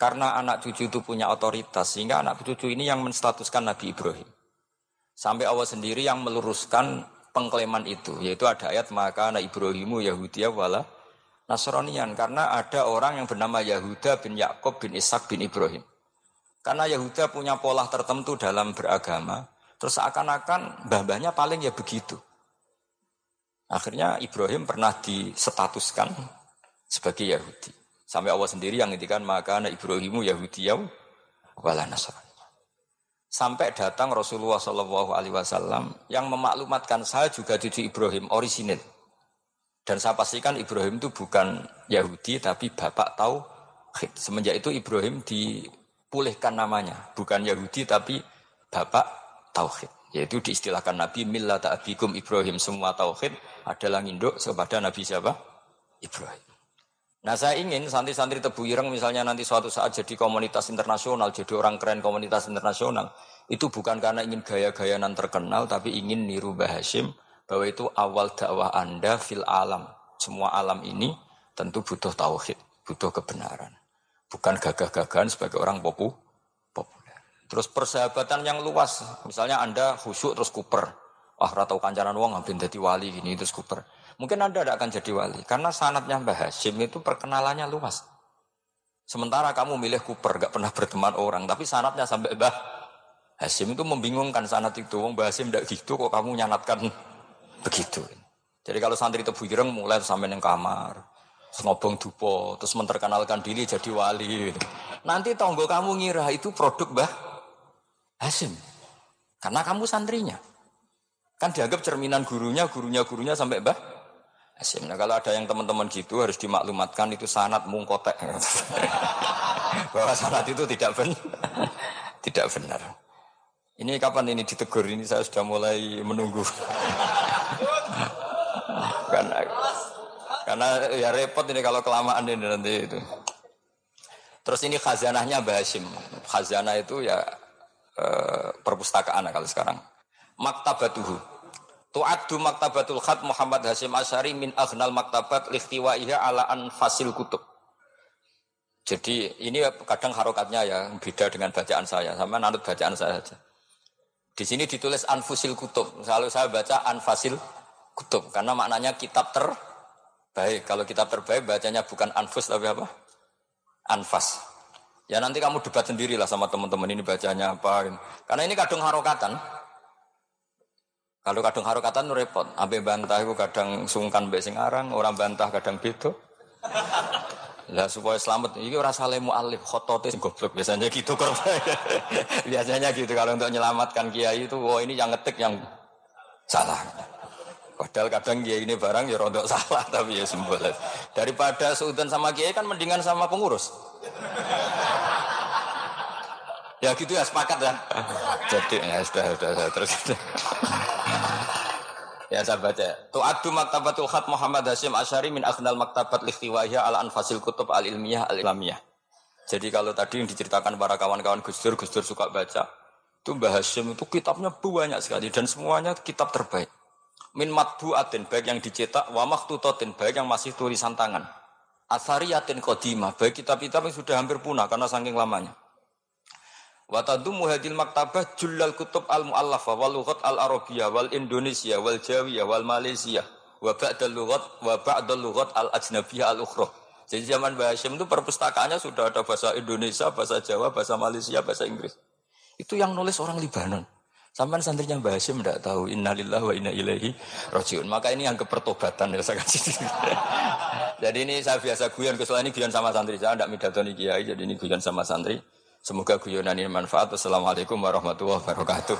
Karena 0.00 0.32
anak 0.40 0.64
cucu 0.64 0.88
itu 0.88 1.04
punya 1.04 1.28
otoritas, 1.28 1.92
sehingga 1.92 2.24
anak 2.24 2.40
cucu 2.40 2.72
ini 2.72 2.88
yang 2.88 3.04
menstatuskan 3.04 3.68
Nabi 3.68 3.92
Ibrahim. 3.92 4.24
Sampai 5.12 5.44
Allah 5.44 5.68
sendiri 5.68 6.08
yang 6.08 6.24
meluruskan 6.24 7.04
pengklaiman 7.36 7.84
itu, 7.84 8.16
yaitu 8.24 8.48
ada 8.48 8.72
ayat 8.72 8.88
maka 8.96 9.28
anak 9.28 9.44
Ibrahimu 9.44 10.00
Yahudiyah 10.00 10.48
wala 10.56 10.88
Nasronian. 11.52 12.16
Karena 12.16 12.56
ada 12.56 12.88
orang 12.88 13.20
yang 13.20 13.28
bernama 13.28 13.60
Yahuda 13.60 14.24
bin 14.24 14.40
Yakob 14.40 14.80
bin 14.80 14.96
Ishak 14.96 15.28
bin 15.28 15.44
Ibrahim. 15.44 15.84
Karena 16.64 16.88
Yahuda 16.88 17.28
punya 17.28 17.60
pola 17.60 17.84
tertentu 17.92 18.40
dalam 18.40 18.72
beragama, 18.72 19.44
terus 19.76 20.00
seakan-akan 20.00 20.88
mbah-mbahnya 20.88 21.36
paling 21.36 21.60
ya 21.60 21.76
begitu. 21.76 22.16
Akhirnya 23.66 24.22
Ibrahim 24.22 24.62
pernah 24.62 24.94
disetatuskan 24.94 26.14
sebagai 26.86 27.26
Yahudi. 27.26 27.74
Sampai 28.06 28.30
Allah 28.30 28.46
sendiri 28.46 28.78
yang 28.78 28.94
ngintikan 28.94 29.26
maka 29.26 29.58
anak 29.58 29.74
Ibrahimu 29.74 30.22
Yahudiyah 30.22 30.78
wala 31.58 31.84
Nasrani. 31.90 32.26
Sampai 33.26 33.74
datang 33.74 34.14
Rasulullah 34.14 34.62
Wasallam 34.62 35.92
yang 36.06 36.30
memaklumatkan 36.30 37.02
saya 37.02 37.28
juga 37.28 37.58
cucu 37.58 37.84
Ibrahim 37.84 38.30
orisinil. 38.30 38.78
Dan 39.82 39.98
saya 39.98 40.14
pastikan 40.14 40.54
Ibrahim 40.54 41.02
itu 41.02 41.10
bukan 41.10 41.66
Yahudi 41.90 42.38
tapi 42.38 42.70
bapak 42.70 43.18
tahu. 43.18 43.42
Semenjak 44.14 44.62
itu 44.62 44.70
Ibrahim 44.70 45.20
dipulihkan 45.20 46.54
namanya, 46.54 47.12
bukan 47.18 47.42
Yahudi 47.42 47.82
tapi 47.84 48.22
bapak 48.70 49.04
tauhid. 49.50 49.90
Yaitu 50.16 50.40
diistilahkan 50.40 50.96
Nabi 50.96 51.28
millata 51.28 51.76
abikum 51.76 52.16
Ibrahim 52.16 52.56
semua 52.56 52.96
tauhid 52.96 53.36
adalah 53.68 54.00
induk 54.00 54.40
kepada 54.40 54.80
Nabi 54.80 55.04
siapa? 55.04 55.36
Ibrahim. 56.00 56.56
Nah 57.26 57.36
saya 57.36 57.60
ingin 57.60 57.84
santri-santri 57.84 58.40
Tebu 58.40 58.64
Ireng 58.64 58.88
misalnya 58.88 59.26
nanti 59.26 59.44
suatu 59.44 59.68
saat 59.68 59.92
jadi 59.92 60.16
komunitas 60.16 60.72
internasional, 60.72 61.34
jadi 61.36 61.52
orang 61.58 61.76
keren 61.76 62.00
komunitas 62.00 62.48
internasional, 62.48 63.12
itu 63.52 63.68
bukan 63.68 64.00
karena 64.00 64.24
ingin 64.24 64.40
gaya-gayanan 64.40 65.12
terkenal, 65.12 65.68
tapi 65.68 65.92
ingin 65.92 66.24
niru 66.24 66.56
Hashim 66.56 67.12
bahwa 67.44 67.64
itu 67.68 67.84
awal 67.92 68.32
dakwah 68.32 68.72
Anda 68.72 69.20
fil 69.20 69.44
alam. 69.44 69.84
Semua 70.16 70.54
alam 70.54 70.80
ini 70.80 71.12
tentu 71.52 71.84
butuh 71.84 72.14
tauhid, 72.16 72.56
butuh 72.88 73.12
kebenaran. 73.12 73.74
Bukan 74.32 74.56
gagah-gagahan 74.56 75.28
sebagai 75.28 75.60
orang 75.60 75.84
popu, 75.84 76.08
populer. 76.08 76.25
Terus 77.46 77.70
persahabatan 77.70 78.42
yang 78.42 78.58
luas, 78.58 79.06
misalnya 79.22 79.62
Anda 79.62 79.94
khusyuk 79.94 80.34
terus 80.34 80.50
kuper. 80.50 80.90
Wah, 81.36 81.52
ratau 81.52 81.78
kancanan 81.78 82.16
uang 82.16 82.34
ngambil 82.34 82.66
jadi 82.66 82.78
wali 82.80 83.12
gini 83.14 83.38
terus 83.38 83.54
kuper. 83.54 83.86
Mungkin 84.16 84.40
Anda 84.40 84.64
tidak 84.64 84.74
akan 84.80 84.88
jadi 84.90 85.10
wali. 85.12 85.40
Karena 85.46 85.70
sanatnya 85.70 86.16
Mbah 86.18 86.48
Hashim 86.48 86.74
itu 86.80 86.98
perkenalannya 87.04 87.68
luas. 87.68 88.02
Sementara 89.06 89.54
kamu 89.54 89.78
milih 89.78 90.02
Cooper, 90.02 90.42
gak 90.42 90.50
pernah 90.50 90.72
berteman 90.74 91.14
orang. 91.14 91.46
Tapi 91.46 91.62
sanatnya 91.62 92.08
sampai 92.08 92.34
Mbah 92.34 92.54
Hashim 93.38 93.76
itu 93.76 93.84
membingungkan 93.86 94.42
sanat 94.48 94.74
itu. 94.80 94.98
Mbah 94.98 95.30
Hashim 95.30 95.52
tidak 95.52 95.68
gitu 95.68 95.94
kok 95.94 96.10
kamu 96.10 96.34
nyanatkan 96.34 96.82
begitu. 97.62 98.02
Jadi 98.66 98.78
kalau 98.82 98.98
santri 98.98 99.22
itu 99.22 99.30
Ireng 99.46 99.70
mulai 99.70 100.02
sampai 100.02 100.26
neng 100.26 100.42
kamar. 100.42 100.98
Ngobong 101.56 101.96
dupo, 101.96 102.60
terus 102.60 102.76
menterkenalkan 102.76 103.40
diri 103.40 103.64
jadi 103.64 103.88
wali. 103.88 104.52
Nanti 105.08 105.32
tonggo 105.32 105.64
kamu 105.64 105.96
ngira 106.02 106.28
itu 106.28 106.52
produk 106.52 106.92
Mbah 106.92 107.25
Hashim. 108.20 108.52
Karena 109.40 109.60
kamu 109.62 109.84
santrinya. 109.84 110.36
Kan 111.36 111.52
dianggap 111.52 111.84
cerminan 111.84 112.24
gurunya, 112.24 112.64
gurunya, 112.66 113.04
gurunya 113.04 113.36
sampai 113.36 113.60
Mbah 113.60 113.76
Asim. 114.56 114.88
Nah, 114.88 114.96
kalau 114.96 115.20
ada 115.20 115.36
yang 115.36 115.44
teman-teman 115.44 115.84
gitu 115.92 116.24
harus 116.24 116.40
dimaklumatkan 116.40 117.12
itu 117.12 117.28
sanat 117.28 117.68
mungkotek. 117.68 118.16
Bahwa 119.92 120.16
sanat 120.16 120.48
itu 120.48 120.64
tidak 120.64 120.96
benar. 120.96 121.20
tidak 122.24 122.48
benar. 122.56 122.80
Ini 123.76 124.00
kapan 124.00 124.32
ini 124.32 124.48
ditegur? 124.48 124.88
Ini 124.88 125.04
saya 125.04 125.20
sudah 125.20 125.44
mulai 125.44 126.00
menunggu. 126.00 126.40
karena 129.12 129.44
karena 130.48 130.66
ya 130.96 131.12
repot 131.12 131.44
ini 131.52 131.60
kalau 131.60 131.84
kelamaan 131.84 132.24
ini 132.24 132.48
nanti 132.48 132.88
itu. 132.88 132.96
Terus 134.40 134.60
ini 134.64 134.80
khazanahnya 134.80 135.44
Basim. 135.44 135.84
Khazanah 136.24 136.80
itu 136.80 137.04
ya 137.04 137.20
eh, 137.96 138.50
perpustakaan 138.60 139.28
kalau 139.32 139.48
sekarang. 139.48 139.78
Maktabatuhu 140.36 141.36
Tu'addu 141.96 142.36
maktabatul 142.36 143.00
khat 143.00 143.24
Muhammad 143.24 143.64
Hasim 143.64 143.88
Asyari 143.96 144.36
min 144.36 144.52
aghnal 144.52 144.92
maktabat 144.92 145.48
likhtiwaiha 145.48 146.20
ala 146.20 146.44
anfasil 146.52 147.08
kutub. 147.16 147.40
Jadi 148.84 149.32
ini 149.40 149.64
kadang 149.88 150.12
harokatnya 150.12 150.60
ya 150.68 150.78
beda 151.00 151.32
dengan 151.32 151.48
bacaan 151.56 151.88
saya. 151.88 152.12
Sama 152.12 152.36
nanut 152.36 152.60
bacaan 152.60 152.92
saya 152.92 153.16
saja. 153.16 153.40
Di 154.36 154.44
sini 154.44 154.68
ditulis 154.68 155.08
anfusil 155.08 155.56
kutub. 155.56 156.04
Selalu 156.04 156.28
saya 156.28 156.52
baca 156.52 156.84
anfasil 156.84 157.32
kutub. 157.96 158.28
Karena 158.28 158.52
maknanya 158.52 158.92
kitab 159.00 159.32
terbaik. 159.32 160.68
Kalau 160.68 160.84
kitab 160.84 161.08
terbaik 161.08 161.48
bacanya 161.48 161.80
bukan 161.80 162.12
anfus 162.12 162.52
tapi 162.52 162.68
apa? 162.68 162.84
Anfas. 163.88 164.36
Ya 165.06 165.22
nanti 165.22 165.38
kamu 165.38 165.62
debat 165.62 165.86
sendirilah 165.86 166.26
sama 166.26 166.50
teman-teman 166.50 166.90
ini 166.90 167.02
bacanya 167.06 167.54
apa. 167.54 167.86
Karena 168.26 168.42
ini 168.42 168.58
kadang 168.58 168.82
harokatan. 168.82 169.38
Kalau 171.26 171.42
kadang 171.42 171.66
harokatan 171.66 172.06
repot, 172.14 172.46
abe 172.54 172.78
bantah 172.82 173.18
itu 173.18 173.34
kadang 173.34 173.90
sungkan 173.90 174.30
mbek 174.30 174.42
sing 174.42 174.54
aran, 174.54 174.94
orang 174.94 175.18
bantah 175.18 175.50
kadang 175.50 175.74
beda. 175.82 176.14
Lah 177.74 177.90
supaya 177.90 178.14
selamat, 178.14 178.62
ini 178.62 178.78
orang 178.78 178.94
saleh 178.94 179.18
mu'alif, 179.18 179.58
khotote 179.66 180.14
sing 180.14 180.22
goblok 180.22 180.54
biasanya 180.54 180.86
gitu 180.86 181.18
biasanya 182.50 182.94
gitu 182.94 183.10
kalau 183.10 183.34
untuk 183.34 183.50
menyelamatkan 183.50 184.14
kiai 184.14 184.46
itu, 184.46 184.54
wah 184.54 184.78
ini 184.78 184.94
yang 184.94 185.10
ngetik 185.10 185.34
yang 185.34 185.58
salah. 186.46 186.78
Padahal 187.74 188.06
kadang 188.06 188.46
kiai 188.46 188.62
ini 188.62 188.78
barang 188.78 189.10
ya 189.10 189.18
rontok 189.18 189.50
salah 189.52 189.82
tapi 189.90 190.22
ya 190.22 190.24
sembol. 190.24 190.62
Daripada 191.10 191.74
sultan 191.74 192.06
sama 192.06 192.30
kiai 192.30 192.54
kan 192.54 192.70
mendingan 192.70 193.02
sama 193.02 193.26
pengurus. 193.26 193.74
Ya 196.80 196.90
gitu 196.96 197.12
ya 197.12 197.24
sepakat 197.24 197.58
ya. 197.60 197.72
Jadi 198.52 198.76
ya 198.82 199.00
sudah 199.04 199.24
sudah, 199.36 199.50
sudah 199.54 199.68
terus. 199.72 199.92
Ya 202.26 202.42
saya 202.42 202.58
baca. 202.58 202.90
Tu'addu 203.14 203.54
maktabatul 203.54 204.10
khat 204.10 204.26
Muhammad 204.26 204.66
Hashim 204.66 204.90
Asyari 204.98 205.30
min 205.30 205.46
akhnal 205.46 205.78
maktabat 205.78 206.26
likhtiwahya 206.26 206.82
ala 206.82 206.98
anfasil 206.98 207.38
kutub 207.38 207.70
al 207.70 207.86
ilmiyah 207.86 208.26
al 208.26 208.42
ilmiyah. 208.42 208.82
Jadi 209.46 209.70
kalau 209.70 209.94
tadi 209.94 210.18
yang 210.18 210.26
diceritakan 210.26 210.74
para 210.74 210.98
kawan-kawan 210.98 211.38
Gus 211.38 211.62
Dur, 211.62 211.78
Gus 211.78 211.94
Dur 211.94 212.02
suka 212.02 212.26
baca. 212.34 212.66
Itu 213.22 213.38
Mbah 213.38 213.62
Hashim 213.62 213.94
itu 213.94 214.02
kitabnya 214.10 214.50
banyak 214.50 214.98
sekali 214.98 215.30
dan 215.30 215.46
semuanya 215.46 215.94
kitab 215.94 216.34
terbaik. 216.34 216.66
Min 217.38 217.54
matbu'atin 217.54 218.26
baik 218.26 218.50
yang 218.50 218.58
dicetak 218.58 219.06
wa 219.14 219.22
maktutotin 219.22 219.94
baik 219.94 220.18
yang 220.18 220.26
masih 220.26 220.50
tulisan 220.58 220.98
tangan. 220.98 221.22
Asariyatin 221.86 222.58
kodimah 222.58 223.14
baik 223.14 223.38
kitab-kitab 223.38 223.86
yang 223.86 223.94
sudah 223.94 224.14
hampir 224.18 224.42
punah 224.42 224.66
karena 224.66 224.90
saking 224.90 225.14
lamanya. 225.14 225.54
Wa 226.86 227.02
tadummu 227.02 227.50
hadil 227.50 227.74
maktabah 227.74 228.38
jullal 228.38 228.70
kutub 228.78 229.10
al 229.10 229.26
muallafa 229.26 229.74
wal 229.74 229.90
lughat 229.90 230.22
al 230.22 230.38
arabiyah 230.38 230.86
wal 230.86 231.10
indonesia 231.10 231.82
wal 231.82 231.98
jawiyah 231.98 232.46
wal 232.46 232.62
malaysia 232.62 233.26
wa 233.58 233.74
ba'dal 233.74 234.14
lughat 234.14 234.42
wa 234.62 234.78
ba'dal 234.78 235.18
lughat 235.18 235.50
al 235.58 235.66
ajnabiyah 235.74 236.30
al 236.30 236.46
ukhra. 236.46 236.70
Jadi 237.06 237.22
zaman 237.26 237.54
Mbah 237.54 237.74
Hashim 237.74 237.94
itu 237.94 238.06
perpustakaannya 238.06 238.82
sudah 238.82 239.14
ada 239.14 239.22
bahasa 239.22 239.54
Indonesia, 239.54 240.10
bahasa 240.10 240.42
Jawa, 240.42 240.74
bahasa 240.74 240.98
Malaysia, 240.98 241.38
bahasa 241.38 241.62
Inggris. 241.62 241.94
Itu 242.58 242.74
yang 242.74 242.98
nulis 242.98 243.22
orang 243.22 243.38
Libanon. 243.38 243.86
Sampai 244.34 244.58
santrinya 244.58 244.98
Mbah 244.98 245.14
Hashim 245.14 245.38
tidak 245.38 245.62
tahu 245.62 245.86
innalillah 245.86 246.42
wa 246.42 246.50
inna 246.50 246.74
ilaihi 246.74 247.14
rajiun. 247.54 247.86
Maka 247.86 248.10
ini 248.10 248.26
yang 248.26 248.34
kepertobatan 248.34 249.14
ya 249.14 249.22
saya 249.22 249.38
kasih. 249.38 249.74
jadi 251.02 251.18
ini 251.22 251.42
saya 251.46 251.62
biasa 251.62 251.94
guyon, 251.94 252.18
kesulitan 252.18 252.46
ini 252.46 252.50
guyon 252.50 252.74
sama 252.74 252.90
santri. 252.90 253.18
Saya 253.22 253.38
tidak 253.38 253.54
midatoni 253.54 253.94
kiai, 253.94 254.22
jadi 254.26 254.42
ini 254.42 254.58
guyon 254.58 254.82
sama 254.82 255.06
santri. 255.06 255.38
Semoga 255.86 256.18
guyonan 256.18 256.58
ini 256.58 256.66
manfaat. 256.66 257.14
Assalamualaikum 257.14 257.78
warahmatullahi 257.78 258.42
wabarakatuh. 258.42 258.98